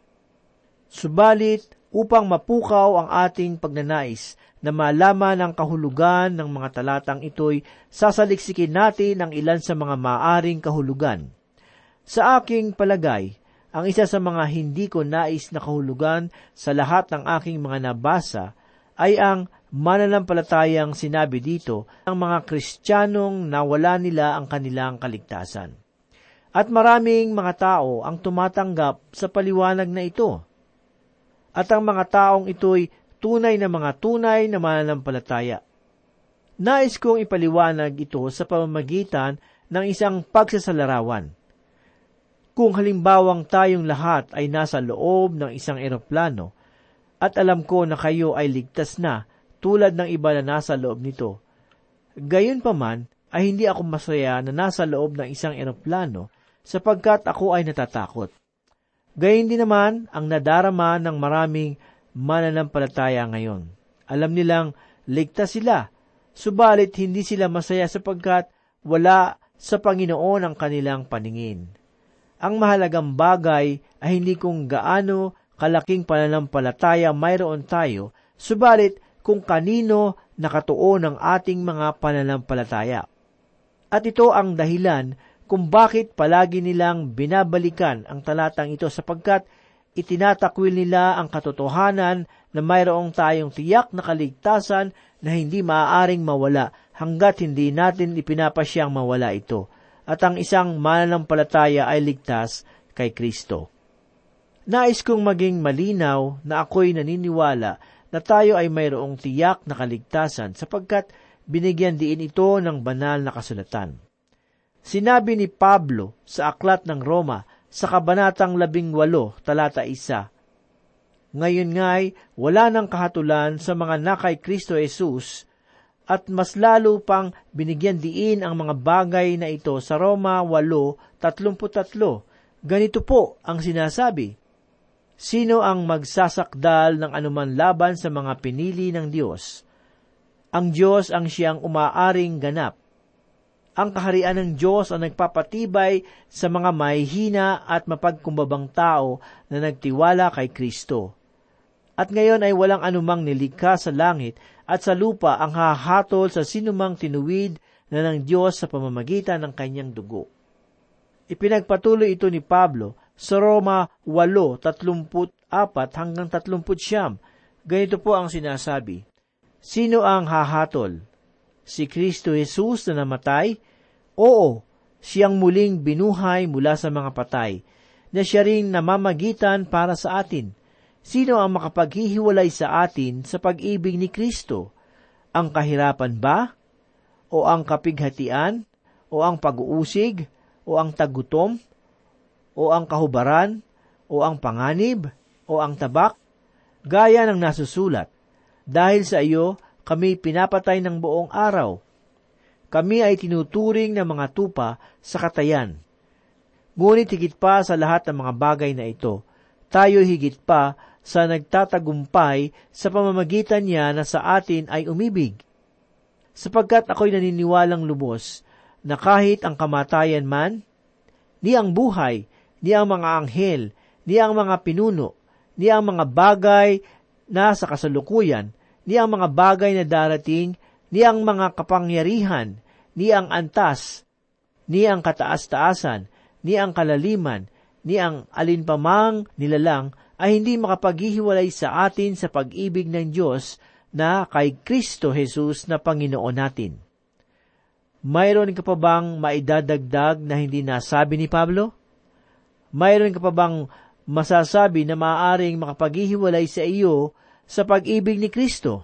Subalit, 0.89 1.65
upang 1.93 2.25
mapukaw 2.25 3.05
ang 3.05 3.10
ating 3.29 3.62
pagnanais 3.62 4.34
na 4.65 4.74
malaman 4.74 5.38
ang 5.38 5.53
kahulugan 5.53 6.34
ng 6.34 6.50
mga 6.50 6.82
talatang 6.82 7.22
ito'y 7.22 7.62
sasaliksikin 7.93 8.74
natin 8.74 9.22
ang 9.22 9.32
ilan 9.32 9.62
sa 9.62 9.77
mga 9.77 9.93
maaring 10.01 10.58
kahulugan. 10.58 11.29
Sa 12.01 12.41
aking 12.41 12.74
palagay, 12.74 13.38
ang 13.70 13.86
isa 13.86 14.10
sa 14.10 14.17
mga 14.17 14.43
hindi 14.50 14.89
ko 14.89 15.05
nais 15.05 15.53
na 15.53 15.62
kahulugan 15.62 16.34
sa 16.58 16.74
lahat 16.74 17.13
ng 17.13 17.24
aking 17.38 17.62
mga 17.62 17.93
nabasa 17.93 18.58
ay 18.98 19.17
ang 19.22 19.46
mananampalatayang 19.74 20.94
sinabi 20.94 21.42
dito 21.42 21.89
ng 22.06 22.13
mga 22.13 22.46
Kristiyanong 22.46 23.50
nawala 23.50 23.98
nila 23.98 24.38
ang 24.38 24.46
kanilang 24.46 25.01
kaligtasan. 25.01 25.74
At 26.53 26.70
maraming 26.70 27.34
mga 27.34 27.53
tao 27.58 28.06
ang 28.06 28.22
tumatanggap 28.22 29.01
sa 29.10 29.25
paliwanag 29.25 29.89
na 29.89 30.06
ito. 30.06 30.46
At 31.50 31.74
ang 31.74 31.89
mga 31.89 32.06
taong 32.06 32.46
ito'y 32.46 32.94
tunay 33.18 33.58
na 33.58 33.65
mga 33.65 33.98
tunay 33.98 34.46
na 34.46 34.62
mananampalataya. 34.62 35.65
Nais 36.62 37.01
kong 37.01 37.25
ipaliwanag 37.25 37.98
ito 37.98 38.22
sa 38.30 38.46
pamamagitan 38.46 39.42
ng 39.74 39.84
isang 39.89 40.22
pagsasalarawan. 40.22 41.34
Kung 42.53 42.77
halimbawang 42.77 43.50
tayong 43.50 43.89
lahat 43.89 44.30
ay 44.38 44.46
nasa 44.46 44.77
loob 44.77 45.34
ng 45.34 45.50
isang 45.58 45.82
eroplano 45.82 46.53
at 47.18 47.34
alam 47.42 47.65
ko 47.65 47.82
na 47.89 47.98
kayo 47.98 48.38
ay 48.38 48.53
ligtas 48.53 49.01
na 49.01 49.25
tulad 49.63 49.96
ng 49.96 50.12
iba 50.12 50.36
na 50.36 50.60
nasa 50.60 50.75
loob 50.75 51.00
nito, 51.00 51.39
gayon 52.20 52.60
pa 52.60 52.75
man 52.75 53.08
ay 53.32 53.55
hindi 53.55 53.63
ako 53.63 53.82
masaya 53.88 54.43
na 54.43 54.51
nasa 54.51 54.84
loob 54.84 55.15
ng 55.15 55.32
isang 55.32 55.55
eroplano 55.55 56.27
sapagkat 56.67 57.24
ako 57.24 57.55
ay 57.55 57.63
natatakot. 57.63 58.36
Gayon 59.15 59.48
din 59.48 59.63
naman 59.63 60.12
ang 60.12 60.27
nadarama 60.27 61.00
ng 61.00 61.15
maraming 61.15 61.79
mananampalataya 62.12 63.24
ngayon. 63.29 63.72
Alam 64.10 64.32
nilang 64.36 64.67
ligtas 65.10 65.55
sila, 65.55 65.89
subalit 66.36 66.93
hindi 67.00 67.24
sila 67.24 67.48
masaya 67.48 67.88
sapagkat 67.88 68.51
wala 68.84 69.39
sa 69.55 69.79
Panginoon 69.79 70.43
ang 70.43 70.55
kanilang 70.58 71.08
paningin. 71.08 71.72
Ang 72.43 72.60
mahalagang 72.60 73.15
bagay 73.15 73.79
ay 74.03 74.12
hindi 74.20 74.36
kung 74.36 74.67
gaano 74.67 75.38
kalaking 75.55 76.03
pananampalataya 76.03 77.15
mayroon 77.15 77.63
tayo, 77.63 78.12
subalit 78.36 79.00
kung 79.24 79.42
kanino 79.42 80.20
nakatuon 80.36 81.08
ang 81.08 81.18
ating 81.18 81.63
mga 81.63 81.98
pananampalataya. 81.98 83.08
At 83.88 84.03
ito 84.03 84.36
ang 84.36 84.60
dahilan 84.60 85.15
kung 85.48 85.72
bakit 85.72 86.18
palagi 86.18 86.60
nilang 86.60 87.15
binabalikan 87.15 88.03
ang 88.10 88.20
talatang 88.25 88.74
ito 88.75 88.89
sapagkat 88.92 89.48
itinatakwil 89.94 90.74
nila 90.74 91.15
ang 91.22 91.30
katotohanan 91.30 92.25
na 92.53 92.62
mayroong 92.62 93.13
tayong 93.13 93.53
tiyak 93.53 93.94
na 93.94 94.01
kaligtasan 94.01 94.92
na 95.22 95.30
hindi 95.38 95.62
maaaring 95.62 96.25
mawala 96.25 96.74
hanggat 96.98 97.46
hindi 97.46 97.70
natin 97.70 98.18
ipinapasyang 98.18 98.89
mawala 98.89 99.32
ito 99.34 99.70
at 100.03 100.20
ang 100.25 100.36
isang 100.36 100.82
mananampalataya 100.82 101.88
ay 101.88 102.03
ligtas 102.03 102.68
kay 102.92 103.15
Kristo. 103.15 103.72
Nais 104.63 105.03
kong 105.03 105.24
maging 105.24 105.60
malinaw 105.60 106.39
na 106.48 106.63
ako'y 106.63 106.96
naniniwala 106.96 107.80
na 108.13 108.22
tayo 108.22 108.53
ay 108.53 108.70
mayroong 108.70 109.17
tiyak 109.17 109.65
na 109.65 109.74
kaligtasan 109.74 110.53
sapagkat 110.53 111.10
binigyan 111.50 111.98
diin 111.98 112.22
ito 112.22 112.62
ng 112.62 112.86
banal 112.86 113.25
na 113.25 113.34
kasulatan. 113.34 113.98
Sinabi 114.86 115.34
ni 115.34 115.50
Pablo 115.50 116.13
sa 116.22 116.53
Aklat 116.53 116.86
ng 116.86 117.01
Roma 117.01 117.41
sa 117.74 117.89
Kabanatang 117.89 118.53
labing 118.53 118.93
walo, 118.93 119.34
talata 119.41 119.82
isa, 119.82 120.29
Ngayon 121.34 121.74
nga'y 121.74 122.13
wala 122.38 122.70
ng 122.70 122.86
kahatulan 122.86 123.58
sa 123.58 123.74
mga 123.74 123.98
nakay 123.98 124.38
Kristo 124.38 124.77
Jesus 124.77 125.50
at 126.05 126.29
mas 126.29 126.53
lalo 126.53 127.01
pang 127.01 127.34
binigyan 127.50 127.98
diin 127.98 128.46
ang 128.46 128.53
mga 128.53 128.77
bagay 128.77 129.41
na 129.41 129.50
ito 129.50 129.74
sa 129.82 129.98
Roma 129.98 130.46
8.33. 130.46 132.62
Ganito 132.62 133.01
po 133.01 133.41
ang 133.41 133.58
sinasabi, 133.58 134.38
Sino 135.24 135.63
ang 135.63 135.88
magsasakdal 135.88 137.00
ng 137.00 137.15
anuman 137.15 137.56
laban 137.56 137.96
sa 137.96 138.12
mga 138.12 138.44
pinili 138.44 138.92
ng 138.92 139.08
Diyos? 139.08 139.63
Ang 140.51 140.75
Diyos 140.75 141.15
ang 141.15 141.32
siyang 141.32 141.63
umaaring 141.63 142.44
ganap. 142.44 142.75
Ang 143.72 143.96
kaharian 143.96 144.36
ng 144.36 144.60
Diyos 144.60 144.92
ang 144.92 145.08
nagpapatibay 145.08 146.03
sa 146.27 146.51
mga 146.51 146.75
mahihina 146.75 147.63
at 147.63 147.88
mapagkumbabang 147.88 148.68
tao 148.75 149.24
na 149.48 149.63
nagtiwala 149.63 150.27
kay 150.36 150.51
Kristo. 150.51 151.15
At 151.96 152.12
ngayon 152.12 152.44
ay 152.44 152.51
walang 152.51 152.84
anumang 152.84 153.24
nilikha 153.24 153.80
sa 153.80 153.96
langit 153.96 154.36
at 154.68 154.84
sa 154.84 154.92
lupa 154.92 155.39
ang 155.39 155.56
hahatol 155.56 156.36
sa 156.36 156.44
sinumang 156.44 157.00
tinuwid 157.00 157.63
na 157.88 158.03
ng 158.12 158.27
Diyos 158.27 158.60
sa 158.60 158.68
pamamagitan 158.68 159.39
ng 159.39 159.56
kanyang 159.56 159.96
dugo. 159.96 160.27
Ipinagpatuloy 161.32 162.12
ito 162.12 162.27
ni 162.27 162.44
Pablo 162.44 163.00
sa 163.13 163.38
Roma 163.39 163.89
8:34 164.03 165.98
hanggang 165.98 166.27
30. 166.29 167.22
Ganito 167.63 167.98
po 168.01 168.17
ang 168.17 168.27
sinasabi, 168.27 169.05
Sino 169.63 170.03
ang 170.03 170.27
hahatol? 170.27 171.05
Si 171.63 171.88
Kristo 171.88 172.36
Jesus 172.36 172.91
na 172.91 173.08
namatay? 173.08 173.55
Oo, 174.20 174.62
siyang 175.00 175.39
muling 175.39 175.79
binuhay 175.79 176.51
mula 176.51 176.75
sa 176.75 176.91
mga 176.91 177.15
patay, 177.15 177.63
na 178.12 178.22
siya 178.27 178.43
rin 178.43 178.70
namamagitan 178.70 179.63
para 179.63 179.96
sa 179.96 180.20
atin– 180.20 180.51
Sino 181.03 181.36
ang 181.36 181.60
makapaghihiwalay 181.60 182.48
sa 182.48 182.88
atin 182.88 183.27
sa 183.27 183.36
pag-ibig 183.36 184.00
ni 184.00 184.08
Kristo? 184.08 184.72
Ang 185.36 185.51
kahirapan 185.51 186.15
ba? 186.15 186.55
O 187.27 187.43
ang 187.43 187.67
kapighatian? 187.67 188.63
O 189.12 189.20
ang 189.20 189.36
pag-uusig? 189.36 190.32
O 190.63 190.79
ang 190.79 190.96
tagutom? 190.96 191.60
O 192.53 192.69
ang 192.69 192.86
kahubaran? 192.86 193.65
O 194.10 194.22
ang 194.22 194.38
panganib? 194.38 195.10
O 195.50 195.60
ang 195.60 195.74
tabak? 195.74 196.17
Gaya 196.83 197.24
ng 197.25 197.39
nasusulat, 197.39 198.12
dahil 198.67 199.07
sa 199.07 199.24
iyo 199.24 199.55
kami 199.88 200.19
pinapatay 200.19 200.83
ng 200.83 201.00
buong 201.00 201.31
araw. 201.31 201.79
Kami 202.67 203.05
ay 203.05 203.15
tinuturing 203.19 203.95
ng 203.95 204.07
mga 204.07 204.25
tupa 204.33 204.81
sa 205.00 205.22
katayan. 205.22 205.79
Ngunit 206.74 207.07
higit 207.13 207.38
pa 207.38 207.62
sa 207.62 207.77
lahat 207.77 208.10
ng 208.10 208.17
mga 208.25 208.33
bagay 208.33 208.72
na 208.74 208.89
ito, 208.89 209.22
tayo 209.69 210.01
higit 210.01 210.41
pa 210.41 210.74
sa 211.05 211.27
nagtatagumpay 211.29 212.55
sa 212.74 212.88
pamamagitan 212.89 213.67
niya 213.67 213.93
na 213.93 214.07
sa 214.07 214.39
atin 214.39 214.65
ay 214.72 214.89
umibig. 214.89 215.38
Sapagkat 216.33 216.89
ako'y 216.89 217.13
naniniwalang 217.13 217.86
lubos 217.86 218.41
na 218.81 218.98
kahit 218.98 219.45
ang 219.45 219.53
kamatayan 219.53 220.25
man, 220.25 220.65
ni 221.43 221.53
ang 221.53 221.75
buhay, 221.75 222.25
ni 222.63 222.72
ang 222.72 222.88
mga 222.88 223.08
anghel, 223.20 223.75
ni 224.08 224.15
ang 224.24 224.32
mga 224.34 224.63
pinuno, 224.63 225.20
ni 225.60 225.67
ang 225.67 225.84
mga 225.84 226.08
bagay 226.08 226.79
na 227.27 227.51
sa 227.51 227.67
kasalukuyan, 227.67 228.55
ni 228.88 228.96
ang 228.96 229.12
mga 229.12 229.27
bagay 229.36 229.75
na 229.75 229.84
darating, 229.84 230.55
ni 230.88 231.03
ang 231.03 231.27
mga 231.27 231.60
kapangyarihan, 231.60 232.63
ni 232.96 233.12
ang 233.12 233.27
antas, 233.27 234.08
ni 234.63 234.88
ang 234.88 235.03
kataas-taasan, 235.03 236.08
ni 236.39 236.55
ang 236.55 236.72
kalaliman, 236.72 237.51
ni 237.84 238.00
ang 238.00 238.32
alinpamang 238.32 239.27
nilalang 239.36 239.91
ay 240.15 240.39
hindi 240.39 240.55
makapaghihiwalay 240.55 241.51
sa 241.51 241.84
atin 241.84 242.15
sa 242.15 242.32
pag-ibig 242.32 242.88
ng 242.88 243.12
Diyos 243.12 243.60
na 243.91 244.24
kay 244.24 244.55
Kristo 244.63 245.12
Jesus 245.12 245.67
na 245.67 245.84
Panginoon 245.84 246.36
natin. 246.39 246.79
Mayroon 248.03 248.55
ka 248.55 248.63
pa 248.63 248.75
bang 248.75 249.20
maidadagdag 249.20 250.24
na 250.24 250.39
hindi 250.39 250.63
nasabi 250.63 251.20
ni 251.20 251.27
Pablo? 251.27 251.82
Mayroon 252.74 253.13
ka 253.13 253.22
pa 253.22 253.30
bang 253.30 253.70
masasabi 254.10 254.84
na 254.84 254.98
maaaring 254.98 255.62
makapaghihiwalay 255.62 256.50
sa 256.50 256.65
iyo 256.65 257.13
sa 257.46 257.63
pag-ibig 257.63 258.18
ni 258.18 258.34
Kristo? 258.34 258.84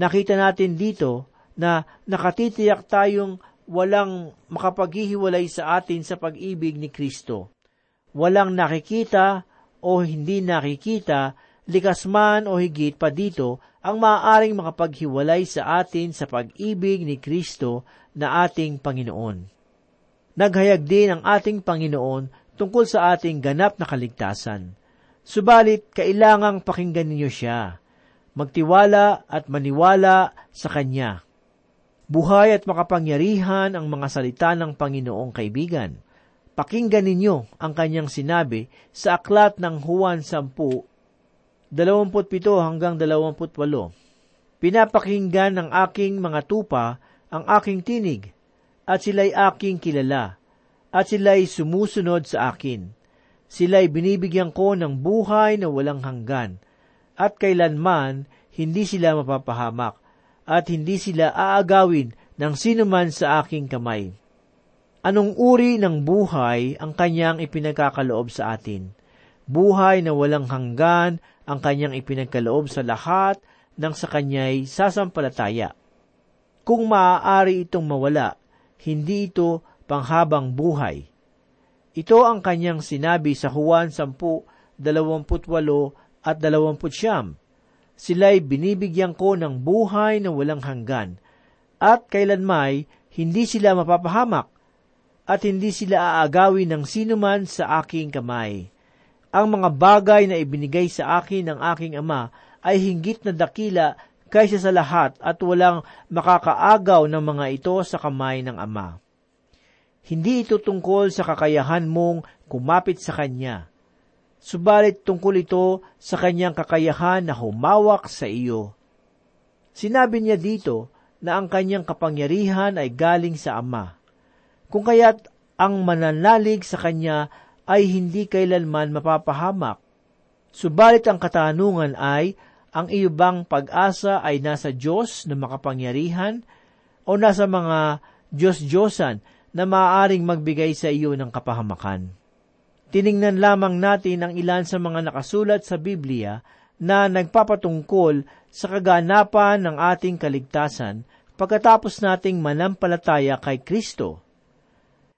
Nakita 0.00 0.34
natin 0.40 0.74
dito 0.74 1.28
na 1.58 1.84
nakatitiyak 2.08 2.88
tayong 2.88 3.36
walang 3.68 4.32
makapaghihiwalay 4.48 5.44
sa 5.52 5.76
atin 5.76 6.00
sa 6.00 6.16
pag-ibig 6.16 6.80
ni 6.80 6.88
Kristo. 6.88 7.52
Walang 8.16 8.56
nakikita 8.56 9.44
o 9.84 10.00
hindi 10.00 10.40
nakikita, 10.40 11.36
likas 11.68 12.08
man 12.08 12.48
o 12.48 12.56
higit 12.56 12.96
pa 12.96 13.12
dito, 13.12 13.60
ang 13.84 14.00
maaaring 14.00 14.56
makapaghiwalay 14.56 15.44
sa 15.44 15.84
atin 15.84 16.16
sa 16.16 16.24
pag-ibig 16.24 17.04
ni 17.04 17.20
Kristo 17.20 17.84
na 18.16 18.48
ating 18.48 18.80
Panginoon. 18.80 19.44
Naghayag 20.38 20.82
din 20.86 21.18
ang 21.18 21.22
ating 21.26 21.60
Panginoon 21.60 22.47
tungkol 22.58 22.84
sa 22.84 23.14
ating 23.14 23.38
ganap 23.38 23.78
na 23.78 23.86
kaligtasan. 23.86 24.74
Subalit, 25.22 25.94
kailangang 25.94 26.66
pakinggan 26.66 27.06
ninyo 27.06 27.30
siya. 27.30 27.78
Magtiwala 28.34 29.22
at 29.30 29.46
maniwala 29.46 30.34
sa 30.50 30.66
Kanya. 30.66 31.22
Buhay 32.08 32.56
at 32.56 32.64
makapangyarihan 32.64 33.76
ang 33.76 33.86
mga 33.86 34.08
salita 34.08 34.56
ng 34.56 34.74
Panginoong 34.74 35.30
kaibigan. 35.30 36.00
Pakinggan 36.56 37.04
ninyo 37.06 37.60
ang 37.60 37.70
kanyang 37.76 38.10
sinabi 38.10 38.66
sa 38.90 39.20
aklat 39.20 39.60
ng 39.62 39.78
Juan 39.84 40.24
10, 40.24 40.50
27 41.70 41.78
hanggang 42.58 42.98
28. 42.98 44.58
Pinapakinggan 44.58 45.52
ng 45.54 45.68
aking 45.86 46.18
mga 46.18 46.40
tupa 46.48 46.98
ang 47.28 47.44
aking 47.46 47.84
tinig, 47.84 48.32
at 48.88 49.04
sila'y 49.04 49.36
aking 49.36 49.76
kilala, 49.76 50.37
at 50.88 51.12
sila'y 51.12 51.44
sumusunod 51.44 52.24
sa 52.24 52.52
akin. 52.52 52.92
Sila'y 53.48 53.88
binibigyan 53.88 54.52
ko 54.52 54.76
ng 54.76 55.00
buhay 55.00 55.56
na 55.56 55.72
walang 55.72 56.04
hanggan, 56.04 56.60
at 57.18 57.36
kailanman 57.40 58.28
hindi 58.52 58.84
sila 58.84 59.14
mapapahamak 59.18 59.98
at 60.48 60.72
hindi 60.72 60.96
sila 60.96 61.28
aagawin 61.30 62.16
ng 62.40 62.52
sinuman 62.56 63.12
sa 63.12 63.44
aking 63.44 63.68
kamay. 63.68 64.16
Anong 65.04 65.36
uri 65.36 65.76
ng 65.76 66.02
buhay 66.02 66.80
ang 66.80 66.96
kanyang 66.96 67.38
ipinagkakaloob 67.44 68.32
sa 68.32 68.56
atin? 68.56 68.96
Buhay 69.44 70.00
na 70.00 70.16
walang 70.16 70.48
hanggan 70.48 71.20
ang 71.44 71.58
kanyang 71.60 71.94
ipinagkaloob 71.94 72.72
sa 72.72 72.80
lahat 72.80 73.38
ng 73.76 73.94
sa 73.94 74.08
kanya'y 74.08 74.64
sasampalataya. 74.64 75.76
Kung 76.64 76.90
maaari 76.90 77.68
itong 77.68 77.86
mawala, 77.86 78.36
hindi 78.82 79.30
ito 79.30 79.64
panghabang 79.88 80.52
buhay. 80.52 81.08
Ito 81.96 82.28
ang 82.28 82.44
kanyang 82.44 82.84
sinabi 82.84 83.32
sa 83.32 83.48
Juan 83.48 83.88
10, 83.88 84.14
28 84.76 84.76
at 86.22 86.36
29 86.36 87.48
sila'y 87.98 88.38
binibigyan 88.38 89.12
ko 89.12 89.34
ng 89.34 89.58
buhay 89.58 90.22
na 90.22 90.30
walang 90.30 90.62
hanggan, 90.62 91.18
at 91.82 92.06
kailanmay 92.06 92.86
hindi 93.18 93.42
sila 93.44 93.74
mapapahamak, 93.74 94.46
at 95.26 95.42
hindi 95.42 95.74
sila 95.74 96.22
aagawin 96.22 96.70
ng 96.70 96.82
sinuman 96.86 97.44
sa 97.44 97.82
aking 97.82 98.14
kamay. 98.14 98.70
Ang 99.34 99.60
mga 99.60 99.68
bagay 99.76 100.22
na 100.24 100.40
ibinigay 100.40 100.88
sa 100.88 101.20
akin 101.20 101.52
ng 101.52 101.58
aking 101.74 102.00
ama 102.00 102.32
ay 102.64 102.80
hinggit 102.80 103.26
na 103.28 103.34
dakila 103.34 103.98
kaysa 104.32 104.56
sa 104.56 104.72
lahat 104.72 105.18
at 105.20 105.36
walang 105.44 105.84
makakaagaw 106.08 107.04
ng 107.04 107.20
mga 107.20 107.44
ito 107.52 107.76
sa 107.84 108.00
kamay 108.00 108.40
ng 108.40 108.56
ama. 108.56 109.02
Hindi 110.08 110.48
ito 110.48 110.56
tungkol 110.56 111.12
sa 111.12 111.20
kakayahan 111.20 111.84
mong 111.84 112.24
kumapit 112.48 112.96
sa 112.96 113.12
Kanya, 113.12 113.68
subalit 114.40 115.04
tungkol 115.04 115.44
ito 115.44 115.84
sa 116.00 116.16
kanyang 116.16 116.56
kakayahan 116.56 117.28
na 117.28 117.36
humawak 117.36 118.08
sa 118.08 118.24
iyo. 118.24 118.72
Sinabi 119.76 120.24
niya 120.24 120.40
dito 120.40 120.88
na 121.20 121.36
ang 121.36 121.50
kanyang 121.50 121.84
kapangyarihan 121.84 122.80
ay 122.80 122.88
galing 122.88 123.36
sa 123.36 123.60
Ama. 123.60 124.00
Kung 124.72 124.86
kaya't 124.86 125.28
ang 125.60 125.82
mananalig 125.82 126.62
sa 126.64 126.80
kanya 126.80 127.28
ay 127.68 127.84
hindi 127.84 128.24
kailanman 128.30 128.94
mapapahamak. 128.94 129.82
Subalit 130.54 131.04
ang 131.04 131.20
katanungan 131.20 131.98
ay, 131.98 132.32
ang 132.72 132.88
iyo 132.88 133.12
bang 133.12 133.44
pag-asa 133.44 134.24
ay 134.24 134.40
nasa 134.40 134.72
Diyos 134.72 135.28
na 135.28 135.36
makapangyarihan 135.36 136.46
o 137.04 137.18
nasa 137.20 137.44
mga 137.44 138.00
Diyos-Diyosan 138.32 139.20
na 139.58 139.66
maaaring 139.66 140.22
magbigay 140.22 140.70
sa 140.78 140.86
iyo 140.86 141.18
ng 141.18 141.34
kapahamakan? 141.34 142.14
Tiningnan 142.94 143.42
lamang 143.42 143.82
natin 143.82 144.22
ang 144.22 144.32
ilan 144.38 144.62
sa 144.62 144.78
mga 144.78 145.10
nakasulat 145.10 145.66
sa 145.66 145.74
Biblia 145.74 146.46
na 146.78 147.10
nagpapatungkol 147.10 148.22
sa 148.54 148.70
kaganapan 148.70 149.66
ng 149.66 149.76
ating 149.76 150.14
kaligtasan 150.14 151.02
pagkatapos 151.34 151.98
nating 151.98 152.38
manampalataya 152.38 153.42
kay 153.42 153.58
Kristo. 153.58 154.22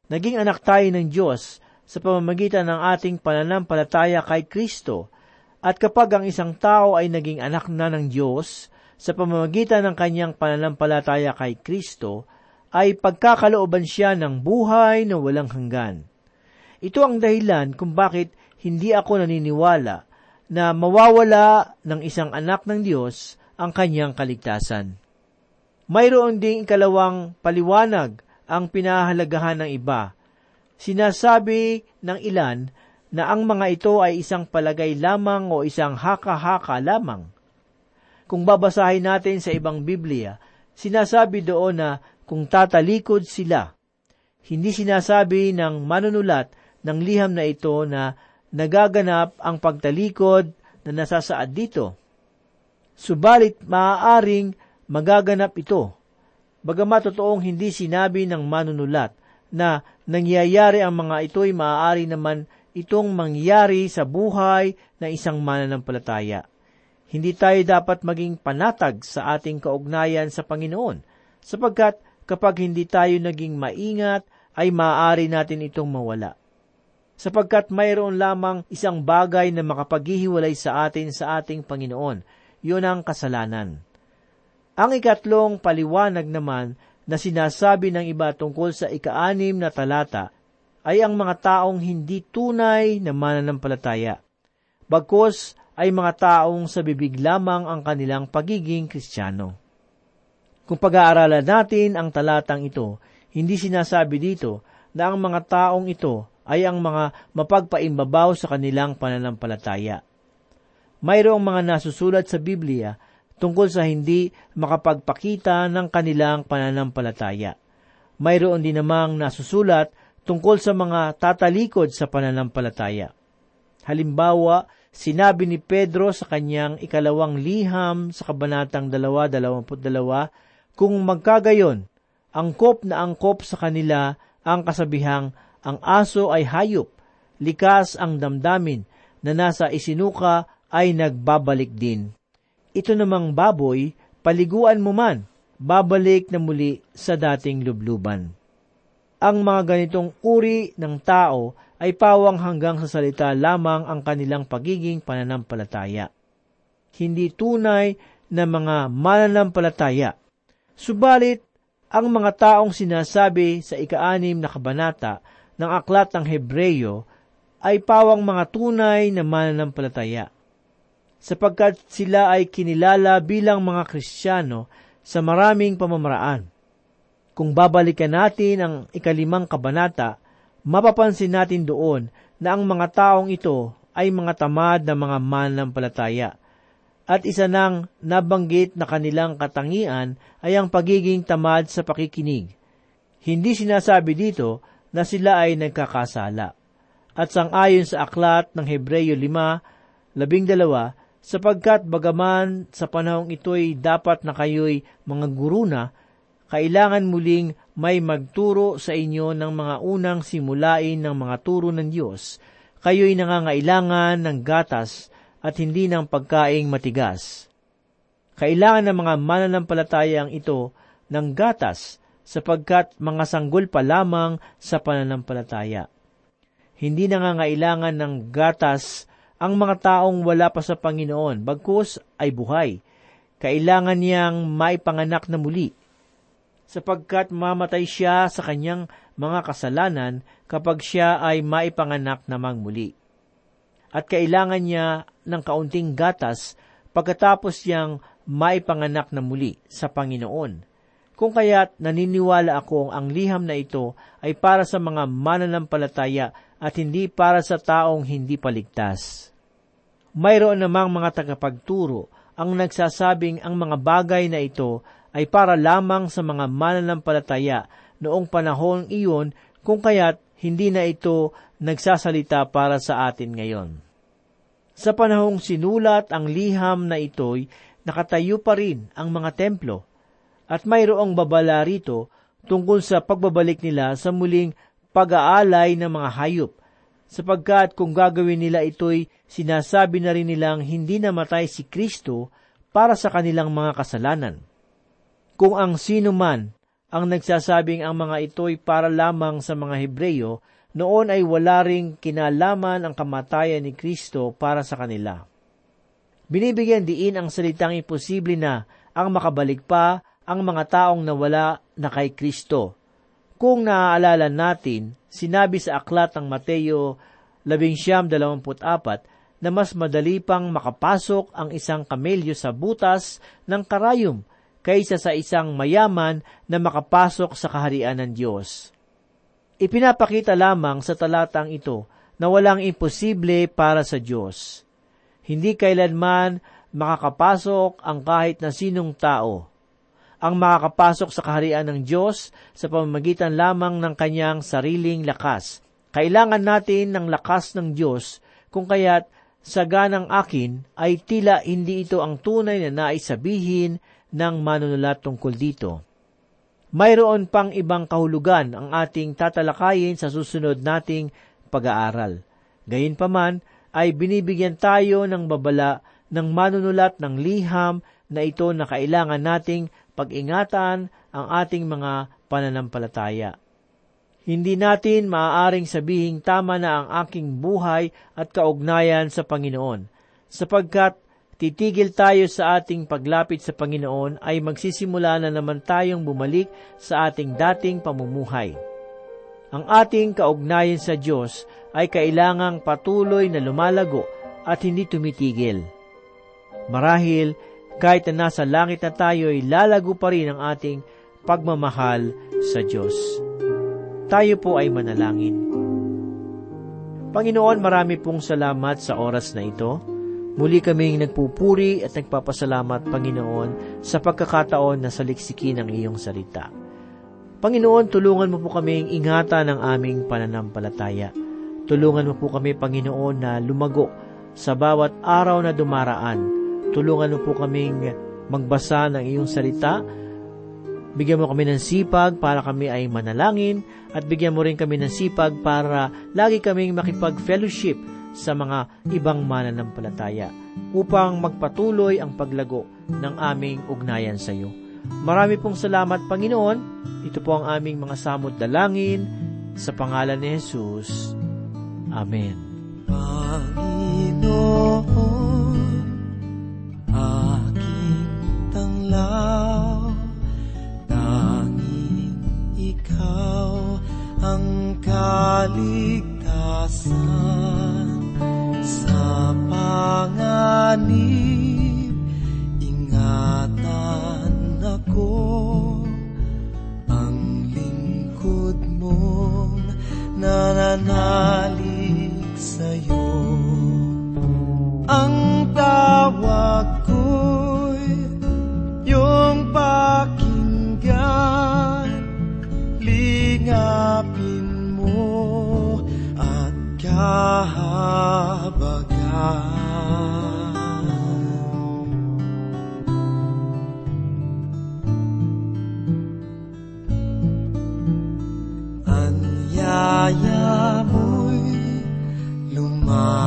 Naging 0.08 0.40
anak 0.40 0.64
tayo 0.64 0.88
ng 0.88 1.12
Diyos 1.12 1.60
sa 1.84 2.00
pamamagitan 2.00 2.64
ng 2.64 2.80
ating 2.96 3.20
pananampalataya 3.20 4.24
kay 4.24 4.48
Kristo, 4.48 5.12
at 5.60 5.76
kapag 5.76 6.16
ang 6.16 6.24
isang 6.24 6.56
tao 6.56 6.96
ay 6.96 7.12
naging 7.12 7.44
anak 7.44 7.68
na 7.68 7.92
ng 7.92 8.08
Diyos 8.08 8.72
sa 8.96 9.12
pamamagitan 9.12 9.84
ng 9.84 9.94
kanyang 9.94 10.32
pananampalataya 10.32 11.36
kay 11.36 11.60
Kristo, 11.60 12.24
ay 12.70 12.94
pagkakalooban 12.94 13.82
siya 13.82 14.14
ng 14.14 14.46
buhay 14.46 15.06
na 15.06 15.18
walang 15.18 15.50
hanggan. 15.50 16.06
Ito 16.80 17.02
ang 17.02 17.18
dahilan 17.18 17.74
kung 17.74 17.92
bakit 17.92 18.32
hindi 18.62 18.94
ako 18.94 19.26
naniniwala 19.26 20.06
na 20.50 20.64
mawawala 20.74 21.78
ng 21.82 22.00
isang 22.02 22.30
anak 22.34 22.66
ng 22.66 22.82
Diyos 22.82 23.38
ang 23.60 23.70
kanyang 23.70 24.16
kaligtasan. 24.16 24.96
Mayroon 25.90 26.38
ding 26.38 26.64
ikalawang 26.64 27.34
paliwanag 27.42 28.22
ang 28.46 28.70
pinahalagahan 28.70 29.62
ng 29.66 29.70
iba. 29.74 30.14
Sinasabi 30.80 31.82
ng 32.02 32.18
ilan 32.22 32.70
na 33.10 33.30
ang 33.30 33.42
mga 33.44 33.66
ito 33.74 33.98
ay 33.98 34.22
isang 34.22 34.46
palagay 34.46 34.94
lamang 34.94 35.50
o 35.50 35.66
isang 35.66 35.98
haka-haka 35.98 36.78
lamang. 36.78 37.26
Kung 38.30 38.46
babasahin 38.46 39.02
natin 39.02 39.42
sa 39.42 39.50
ibang 39.50 39.82
Biblia, 39.82 40.38
sinasabi 40.78 41.42
doon 41.42 41.82
na 41.82 41.90
kung 42.30 42.46
tatalikod 42.46 43.26
sila. 43.26 43.74
Hindi 44.46 44.70
sinasabi 44.70 45.50
ng 45.50 45.82
manunulat 45.82 46.54
ng 46.86 46.98
liham 47.02 47.34
na 47.34 47.42
ito 47.42 47.82
na 47.90 48.14
nagaganap 48.54 49.34
ang 49.42 49.58
pagtalikod 49.58 50.54
na 50.86 50.90
nasasaad 50.94 51.50
dito. 51.50 51.98
Subalit 52.94 53.58
maaaring 53.66 54.54
magaganap 54.86 55.58
ito. 55.58 55.90
Bagamat 56.62 57.10
totoong 57.10 57.42
hindi 57.42 57.74
sinabi 57.74 58.30
ng 58.30 58.46
manunulat 58.46 59.10
na 59.50 59.82
nangyayari 60.06 60.86
ang 60.86 60.94
mga 60.94 61.26
ito'y 61.26 61.50
maaari 61.50 62.06
naman 62.06 62.46
itong 62.78 63.10
mangyari 63.10 63.90
sa 63.90 64.06
buhay 64.06 64.78
na 65.02 65.10
isang 65.10 65.42
mananampalataya. 65.42 66.46
Hindi 67.10 67.34
tayo 67.34 67.58
dapat 67.66 68.06
maging 68.06 68.38
panatag 68.38 69.02
sa 69.02 69.34
ating 69.34 69.58
kaugnayan 69.58 70.30
sa 70.30 70.46
Panginoon, 70.46 71.02
sapagkat 71.42 71.98
kapag 72.30 72.62
hindi 72.62 72.86
tayo 72.86 73.18
naging 73.18 73.58
maingat, 73.58 74.22
ay 74.54 74.70
maaari 74.70 75.26
natin 75.26 75.66
itong 75.66 75.90
mawala. 75.90 76.38
sapagkat 77.20 77.68
mayroon 77.68 78.16
lamang 78.16 78.64
isang 78.72 79.04
bagay 79.04 79.52
na 79.52 79.60
makapaghihiwalay 79.60 80.56
sa 80.56 80.88
atin 80.88 81.12
sa 81.12 81.36
ating 81.36 81.60
Panginoon. 81.60 82.24
Yun 82.64 82.80
ang 82.80 83.04
kasalanan. 83.04 83.76
Ang 84.72 84.90
ikatlong 84.96 85.60
paliwanag 85.60 86.24
naman 86.24 86.80
na 87.04 87.20
sinasabi 87.20 87.92
ng 87.92 88.08
iba 88.08 88.32
tungkol 88.32 88.72
sa 88.72 88.88
ikaanim 88.88 89.60
na 89.60 89.68
talata 89.68 90.32
ay 90.80 91.04
ang 91.04 91.12
mga 91.12 91.44
taong 91.44 91.76
hindi 91.76 92.24
tunay 92.24 93.04
na 93.04 93.12
mananampalataya. 93.12 94.24
Bagkos 94.88 95.60
ay 95.76 95.92
mga 95.92 96.12
taong 96.16 96.72
sa 96.72 96.80
bibig 96.80 97.20
lamang 97.20 97.68
ang 97.68 97.84
kanilang 97.84 98.32
pagiging 98.32 98.88
kristyano. 98.88 99.60
Kung 100.70 100.78
pag-aaralan 100.78 101.42
natin 101.42 101.98
ang 101.98 102.14
talatang 102.14 102.62
ito, 102.62 103.02
hindi 103.34 103.58
sinasabi 103.58 104.22
dito 104.22 104.62
na 104.94 105.10
ang 105.10 105.18
mga 105.18 105.50
taong 105.50 105.90
ito 105.90 106.30
ay 106.46 106.62
ang 106.62 106.78
mga 106.78 107.34
mapagpaimbabaw 107.34 108.38
sa 108.38 108.54
kanilang 108.54 108.94
pananampalataya. 108.94 110.06
Mayroong 111.02 111.42
mga 111.42 111.74
nasusulat 111.74 112.30
sa 112.30 112.38
Biblia 112.38 112.94
tungkol 113.42 113.66
sa 113.66 113.82
hindi 113.82 114.30
makapagpakita 114.54 115.66
ng 115.74 115.90
kanilang 115.90 116.46
pananampalataya. 116.46 117.58
Mayroon 118.22 118.62
din 118.62 118.78
namang 118.78 119.18
nasusulat 119.18 119.90
tungkol 120.22 120.62
sa 120.62 120.70
mga 120.70 121.18
tatalikod 121.18 121.90
sa 121.90 122.06
pananampalataya. 122.06 123.10
Halimbawa, 123.90 124.70
sinabi 124.94 125.50
ni 125.50 125.58
Pedro 125.58 126.14
sa 126.14 126.30
kanyang 126.30 126.78
ikalawang 126.78 127.42
liham 127.42 128.14
sa 128.14 128.30
kabanatang 128.30 128.86
2.22, 128.86 130.49
kung 130.80 130.96
magkagayon, 131.04 131.84
angkop 132.32 132.88
na 132.88 133.04
angkop 133.04 133.44
sa 133.44 133.60
kanila 133.60 134.16
ang 134.40 134.64
kasabihang 134.64 135.36
ang 135.60 135.76
aso 135.84 136.32
ay 136.32 136.48
hayop, 136.48 136.88
likas 137.36 138.00
ang 138.00 138.16
damdamin, 138.16 138.88
na 139.20 139.36
nasa 139.36 139.68
isinuka 139.68 140.48
ay 140.72 140.96
nagbabalik 140.96 141.76
din. 141.76 142.16
Ito 142.72 142.96
namang 142.96 143.36
baboy, 143.36 143.92
paliguan 144.24 144.80
mo 144.80 144.96
man, 144.96 145.28
babalik 145.60 146.32
na 146.32 146.40
muli 146.40 146.80
sa 146.96 147.20
dating 147.20 147.60
lubluban. 147.60 148.32
Ang 149.20 149.44
mga 149.44 149.76
ganitong 149.76 150.16
uri 150.24 150.72
ng 150.80 150.96
tao 151.04 151.52
ay 151.76 151.92
pawang 151.92 152.40
hanggang 152.40 152.80
sa 152.80 152.88
salita 152.88 153.36
lamang 153.36 153.84
ang 153.84 154.00
kanilang 154.00 154.48
pagiging 154.48 155.04
pananampalataya. 155.04 156.08
Hindi 156.96 157.28
tunay 157.28 158.00
na 158.32 158.48
mga 158.48 158.88
mananampalataya. 158.88 160.16
Subalit, 160.80 161.44
ang 161.92 162.08
mga 162.08 162.32
taong 162.40 162.72
sinasabi 162.72 163.60
sa 163.60 163.76
ikaanim 163.76 164.40
na 164.40 164.48
kabanata 164.48 165.20
ng 165.60 165.68
aklat 165.68 166.08
ng 166.16 166.24
Hebreyo 166.24 167.04
ay 167.60 167.84
pawang 167.84 168.24
mga 168.24 168.48
tunay 168.48 169.12
na 169.12 169.20
mananampalataya 169.20 170.32
sapagkat 171.20 171.76
sila 171.84 172.32
ay 172.32 172.48
kinilala 172.48 173.20
bilang 173.20 173.60
mga 173.60 173.84
Kristiyano 173.92 174.72
sa 175.04 175.20
maraming 175.20 175.76
pamamaraan. 175.76 176.48
Kung 177.36 177.52
babalikan 177.52 178.16
natin 178.16 178.56
ang 178.64 178.74
ikalimang 178.96 179.44
kabanata, 179.44 180.16
mapapansin 180.64 181.36
natin 181.36 181.68
doon 181.68 182.08
na 182.40 182.56
ang 182.56 182.64
mga 182.64 182.88
taong 182.88 183.28
ito 183.28 183.76
ay 183.92 184.08
mga 184.08 184.32
tamad 184.32 184.80
na 184.80 184.96
mga 184.96 185.16
mananampalataya. 185.20 186.40
At 187.10 187.26
isa 187.26 187.50
nang 187.50 187.90
nabanggit 187.98 188.78
na 188.78 188.86
kanilang 188.86 189.34
katangian 189.34 190.14
ay 190.46 190.54
ang 190.54 190.70
pagiging 190.70 191.26
tamad 191.26 191.66
sa 191.66 191.82
pakikinig. 191.82 192.54
Hindi 193.26 193.50
sinasabi 193.58 194.14
dito 194.14 194.62
na 194.94 195.02
sila 195.02 195.42
ay 195.42 195.58
nagkakasala. 195.58 196.54
At 197.18 197.28
sangayon 197.34 197.82
sa 197.82 198.06
aklat 198.06 198.54
ng 198.54 198.62
Hebreyo 198.62 199.18
5, 199.18 200.14
labing 200.14 200.46
dalawa, 200.46 200.94
sapagkat 201.18 201.82
bagaman 201.82 202.70
sa 202.70 202.86
panahong 202.86 203.34
ito'y 203.34 203.74
dapat 203.74 204.22
na 204.22 204.30
kayo'y 204.30 204.86
mga 205.02 205.26
guru 205.34 205.66
na, 205.66 205.90
kailangan 206.46 207.10
muling 207.10 207.58
may 207.74 207.98
magturo 207.98 208.78
sa 208.78 208.94
inyo 208.94 209.34
ng 209.34 209.50
mga 209.50 209.74
unang 209.82 210.22
simulain 210.22 211.02
ng 211.02 211.14
mga 211.18 211.36
turo 211.42 211.74
ng 211.74 211.90
Diyos. 211.90 212.38
Kayo'y 212.86 213.18
nangangailangan 213.18 214.22
ng 214.22 214.38
gatas 214.46 215.09
at 215.40 215.56
hindi 215.56 215.88
ng 215.88 216.04
pagkaing 216.08 216.68
matigas. 216.68 217.48
Kailangan 218.36 218.88
ng 218.88 218.96
mga 218.96 219.14
mananampalatayang 219.20 220.30
ito 220.32 220.72
ng 221.12 221.36
gatas 221.36 222.00
sapagkat 222.24 222.94
mga 222.96 223.24
sanggol 223.26 223.66
pa 223.66 223.84
lamang 223.84 224.38
sa 224.56 224.80
pananampalataya. 224.80 225.90
Hindi 226.80 227.10
nangangailangan 227.10 227.92
ng 227.96 228.14
gatas 228.32 229.10
ang 229.40 229.56
mga 229.56 229.80
taong 229.80 230.20
wala 230.24 230.52
pa 230.52 230.60
sa 230.60 230.76
Panginoon, 230.76 231.44
bagkus 231.44 232.00
ay 232.20 232.28
buhay. 232.32 232.70
Kailangan 233.40 233.96
niyang 233.96 234.44
maipanganak 234.44 235.28
na 235.32 235.40
muli, 235.40 235.72
sapagkat 236.68 237.32
mamatay 237.32 237.88
siya 237.88 238.28
sa 238.28 238.44
kanyang 238.44 238.86
mga 239.16 239.40
kasalanan 239.42 240.20
kapag 240.44 240.84
siya 240.84 241.18
ay 241.24 241.40
maipanganak 241.40 242.24
namang 242.28 242.60
muli. 242.60 242.92
At 243.90 244.06
kailangan 244.06 244.62
niya 244.62 245.08
ng 245.30 245.42
kaunting 245.46 245.94
gatas 245.94 246.58
pagkatapos 246.90 247.62
niyang 247.62 248.02
maipanganak 248.26 249.14
na 249.14 249.22
muli 249.22 249.62
sa 249.70 249.86
Panginoon. 249.86 250.66
Kung 251.14 251.30
kaya't 251.30 251.78
naniniwala 251.78 252.58
ako 252.58 252.90
ang 252.90 253.14
liham 253.14 253.46
na 253.46 253.54
ito 253.54 253.94
ay 254.18 254.34
para 254.34 254.66
sa 254.66 254.82
mga 254.82 255.06
mananampalataya 255.06 256.34
at 256.58 256.74
hindi 256.74 257.06
para 257.06 257.38
sa 257.46 257.62
taong 257.62 258.02
hindi 258.02 258.34
paligtas 258.34 259.30
mayroon 260.16 260.58
namang 260.58 260.90
mga 260.90 261.22
tagapagturo 261.22 262.10
ang 262.34 262.56
nagsasabing 262.56 263.42
ang 263.44 263.54
mga 263.54 263.76
bagay 263.78 264.26
na 264.26 264.42
ito 264.42 264.82
ay 265.14 265.26
para 265.26 265.58
lamang 265.58 266.08
sa 266.10 266.22
mga 266.22 266.46
mananampalataya 266.50 267.66
noong 268.00 268.26
panahon 268.26 268.88
iyon 268.88 269.34
kung 269.60 269.82
kaya't 269.82 270.18
hindi 270.40 270.72
na 270.72 270.88
ito 270.88 271.36
nagsasalita 271.60 272.48
para 272.48 272.80
sa 272.80 273.04
atin 273.12 273.36
ngayon. 273.36 273.89
Sa 274.80 274.96
panahong 274.96 275.44
sinulat 275.44 276.08
ang 276.08 276.24
liham 276.24 276.88
na 276.88 276.96
ito'y 276.96 277.52
nakatayo 277.84 278.40
pa 278.40 278.56
rin 278.56 278.88
ang 278.96 279.12
mga 279.12 279.36
templo 279.36 279.84
at 280.48 280.64
mayroong 280.64 281.12
babala 281.12 281.60
rito 281.68 282.08
tungkol 282.48 282.80
sa 282.80 283.04
pagbabalik 283.04 283.60
nila 283.60 283.92
sa 284.00 284.08
muling 284.08 284.56
pag-aalay 284.96 285.76
ng 285.76 285.92
mga 285.92 286.10
hayop 286.16 286.56
sapagkat 287.04 287.76
kung 287.76 287.92
gagawin 287.92 288.40
nila 288.40 288.64
ito'y 288.64 289.04
sinasabi 289.28 290.00
na 290.00 290.16
rin 290.16 290.32
nilang 290.32 290.64
hindi 290.64 290.96
namatay 290.96 291.44
si 291.44 291.68
Kristo 291.68 292.32
para 292.72 292.96
sa 292.96 293.12
kanilang 293.12 293.52
mga 293.52 293.76
kasalanan. 293.76 294.40
Kung 295.36 295.60
ang 295.60 295.76
sino 295.76 296.08
man 296.08 296.56
ang 296.88 297.04
nagsasabing 297.04 297.84
ang 297.84 298.00
mga 298.00 298.32
ito'y 298.32 298.56
para 298.56 298.88
lamang 298.88 299.44
sa 299.44 299.52
mga 299.52 299.76
Hebreyo, 299.76 300.40
noon 300.76 301.10
ay 301.10 301.22
wala 301.24 301.62
ring 301.66 301.98
kinalaman 301.98 302.86
ang 302.86 302.94
kamatayan 302.94 303.64
ni 303.64 303.74
Kristo 303.74 304.34
para 304.34 304.62
sa 304.62 304.78
kanila. 304.78 305.26
Binibigyan 306.30 306.86
diin 306.86 307.18
ang 307.18 307.28
salitang 307.28 307.74
imposible 307.74 308.38
na 308.38 308.66
ang 308.94 309.10
makabalik 309.10 309.66
pa 309.66 310.02
ang 310.22 310.46
mga 310.46 310.62
taong 310.70 311.02
nawala 311.02 311.58
na 311.74 311.90
kay 311.90 312.14
Kristo 312.14 312.80
kung 313.40 313.64
naaalala 313.64 314.28
natin, 314.28 314.92
sinabi 315.08 315.56
sa 315.56 315.80
aklat 315.80 316.12
ng 316.12 316.28
Mateo 316.28 317.00
11.24 317.48 319.40
na 319.40 319.48
mas 319.48 319.72
madali 319.72 320.20
pang 320.20 320.52
makapasok 320.52 321.32
ang 321.32 321.48
isang 321.48 321.88
kamelyo 321.88 322.36
sa 322.36 322.52
butas 322.52 323.16
ng 323.48 323.64
karayom 323.64 324.20
kaysa 324.60 325.00
sa 325.00 325.16
isang 325.16 325.56
mayaman 325.56 326.20
na 326.44 326.60
makapasok 326.60 327.32
sa 327.32 327.48
kaharian 327.48 327.96
ng 328.04 328.12
Diyos. 328.12 328.76
Ipinapakita 329.60 330.32
lamang 330.32 330.80
sa 330.80 330.96
talatang 330.96 331.52
ito 331.52 331.84
na 332.16 332.32
walang 332.32 332.64
imposible 332.64 333.44
para 333.52 333.84
sa 333.84 334.00
Diyos. 334.00 334.64
Hindi 335.20 335.52
kailanman 335.52 336.40
makakapasok 336.72 337.84
ang 337.84 338.00
kahit 338.00 338.40
na 338.40 338.50
sinong 338.56 338.96
tao 338.96 339.50
ang 340.20 340.36
makakapasok 340.36 341.08
sa 341.10 341.24
kaharian 341.24 341.64
ng 341.66 341.80
Diyos 341.82 342.28
sa 342.52 342.68
pamamagitan 342.68 343.34
lamang 343.34 343.80
ng 343.80 343.96
kanyang 343.96 344.44
sariling 344.44 345.02
lakas. 345.08 345.64
Kailangan 345.96 346.44
natin 346.44 346.92
ng 346.92 347.08
lakas 347.08 347.56
ng 347.56 347.72
Diyos 347.72 348.20
kung 348.52 348.68
kaya't 348.68 349.08
sa 349.40 349.64
ganang 349.64 350.12
akin 350.12 350.68
ay 350.76 351.00
tila 351.00 351.40
hindi 351.40 351.88
ito 351.88 352.04
ang 352.04 352.20
tunay 352.20 352.60
na 352.68 352.92
naisabihin 352.92 353.80
ng 354.12 354.34
manunulat 354.44 355.00
tungkol 355.00 355.32
dito. 355.32 355.89
Mayroon 356.70 357.26
pang 357.26 357.50
ibang 357.50 357.90
kahulugan 357.90 358.54
ang 358.54 358.70
ating 358.70 359.18
tatalakayin 359.18 359.98
sa 359.98 360.06
susunod 360.06 360.62
nating 360.62 361.10
pag-aaral. 361.50 362.22
Gayunpaman 362.70 363.42
ay 363.74 363.90
binibigyan 363.90 364.54
tayo 364.54 365.02
ng 365.06 365.26
babala 365.26 365.82
ng 366.14 366.30
manunulat 366.30 366.98
ng 367.02 367.18
liham 367.18 367.82
na 368.06 368.22
ito 368.22 368.50
na 368.54 368.66
kailangan 368.70 369.18
nating 369.18 369.70
pag-ingatan 369.98 370.90
ang 371.10 371.26
ating 371.42 371.66
mga 371.66 372.06
pananampalataya. 372.30 373.34
Hindi 374.22 374.54
natin 374.54 375.10
maaaring 375.10 375.66
sabihing 375.66 376.22
tama 376.22 376.54
na 376.62 376.82
ang 376.82 376.88
aking 377.02 377.42
buhay 377.42 377.90
at 378.14 378.30
kaugnayan 378.30 379.10
sa 379.10 379.26
Panginoon, 379.26 379.90
sapagkat 380.30 380.94
titigil 381.40 381.96
tayo 381.96 382.28
sa 382.28 382.60
ating 382.60 382.84
paglapit 382.84 383.40
sa 383.40 383.56
Panginoon 383.56 384.20
ay 384.20 384.44
magsisimula 384.44 385.24
na 385.24 385.32
naman 385.32 385.64
tayong 385.64 386.04
bumalik 386.04 386.52
sa 386.76 387.08
ating 387.08 387.32
dating 387.32 387.80
pamumuhay. 387.80 388.52
Ang 389.48 389.64
ating 389.64 390.12
kaugnayan 390.12 390.76
sa 390.76 391.00
Diyos 391.00 391.48
ay 391.72 391.88
kailangang 391.88 392.60
patuloy 392.60 393.32
na 393.32 393.40
lumalago 393.40 394.04
at 394.44 394.60
hindi 394.60 394.84
tumitigil. 394.84 395.64
Marahil, 396.68 397.32
kahit 397.80 398.04
na 398.12 398.28
nasa 398.28 398.44
langit 398.44 398.84
na 398.84 398.92
tayo 398.92 399.32
ay 399.32 399.40
lalago 399.40 399.96
pa 399.96 400.12
rin 400.12 400.28
ang 400.28 400.44
ating 400.44 400.84
pagmamahal 401.24 402.12
sa 402.52 402.60
Diyos. 402.60 402.92
Tayo 404.12 404.36
po 404.36 404.60
ay 404.60 404.68
manalangin. 404.68 405.40
Panginoon, 407.10 407.58
marami 407.58 407.96
pong 407.96 408.20
salamat 408.20 408.76
sa 408.78 409.00
oras 409.00 409.32
na 409.32 409.42
ito. 409.42 409.89
Muli 410.38 410.62
kaming 410.62 411.02
nagpupuri 411.02 411.82
at 411.82 411.94
nagpapasalamat, 411.96 412.86
Panginoon, 412.86 413.82
sa 413.82 413.98
pagkakataon 413.98 414.78
na 414.78 414.90
saliksikin 414.90 415.58
ang 415.58 415.68
iyong 415.70 415.98
salita. 415.98 416.50
Panginoon, 417.40 417.90
tulungan 417.90 418.30
mo 418.30 418.38
po 418.38 418.60
kaming 418.60 418.92
ingatan 418.94 419.50
ang 419.50 419.60
aming 419.64 420.06
pananampalataya. 420.06 421.10
Tulungan 421.66 422.10
mo 422.10 422.14
po 422.14 422.30
kami, 422.30 422.54
Panginoon, 422.54 423.16
na 423.18 423.42
lumago 423.42 423.90
sa 424.36 424.54
bawat 424.54 425.02
araw 425.02 425.42
na 425.42 425.50
dumaraan. 425.50 426.18
Tulungan 426.70 427.16
mo 427.16 427.18
po 427.26 427.34
kaming 427.34 427.90
magbasa 428.30 428.86
ng 428.92 429.02
iyong 429.02 429.26
salita 429.26 429.82
Bigyan 430.90 431.22
mo 431.22 431.30
kami 431.30 431.46
ng 431.46 431.62
sipag 431.62 432.18
para 432.18 432.42
kami 432.42 432.66
ay 432.66 432.90
manalangin 432.90 433.62
at 433.94 434.02
bigyan 434.10 434.34
mo 434.34 434.42
rin 434.42 434.58
kami 434.58 434.74
ng 434.74 434.90
sipag 434.90 435.38
para 435.38 435.94
lagi 436.18 436.42
kaming 436.42 436.74
makipag-fellowship 436.74 437.78
sa 438.12 438.34
mga 438.34 438.66
ibang 438.90 439.22
mananampalataya 439.22 440.30
upang 440.74 441.22
magpatuloy 441.22 442.02
ang 442.02 442.14
paglago 442.18 442.66
ng 442.90 443.14
aming 443.18 443.62
ugnayan 443.70 444.18
sa 444.18 444.34
iyo. 444.34 444.50
Marami 445.04 445.36
pong 445.36 445.54
salamat, 445.54 446.00
Panginoon. 446.08 446.58
Ito 447.06 447.20
po 447.20 447.36
ang 447.40 447.46
aming 447.46 447.78
mga 447.80 447.96
samot 448.00 448.34
dalangin 448.40 449.04
sa 449.54 449.76
pangalan 449.76 450.18
ni 450.18 450.40
Jesus. 450.40 451.12
Amen. 451.92 452.36
Panginoon, 452.88 453.54
aking 456.90 458.08
tanglaw, 458.50 459.92
tanging 460.88 462.18
ikaw 462.56 463.78
ang 464.22 464.74
kaligtasan 464.82 466.00
panganib. 470.70 471.59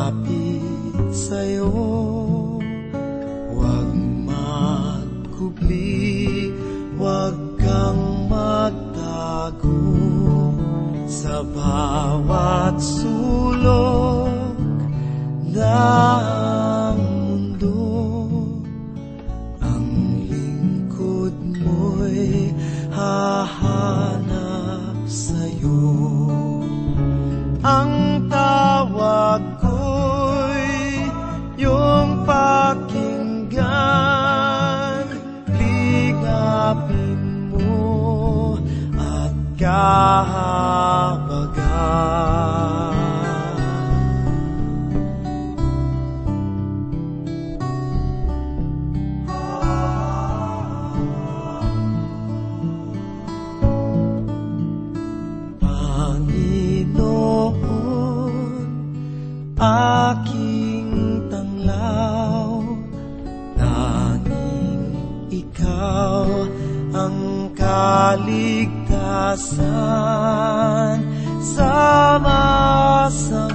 Lumapit 0.03 1.15
sa'yo 1.15 1.71
Huwag 3.53 3.91
magkubli, 4.27 5.95
huwag 6.99 7.35
kang 7.55 8.27
magtago 8.27 9.79
Sa 11.07 11.39
bawat 11.47 12.75
sulok 12.83 14.35
ng 15.53 16.62
kahabagan 40.13 41.73
Panginoon, 57.34 58.69
aking 59.58 60.89
tanglaw, 61.34 62.62
tanging 63.58 64.93
ikaw 65.34 66.30
ang 66.93 67.49
kaligtasan 67.58 68.82
sa 71.43 72.17
masamang 72.17 73.52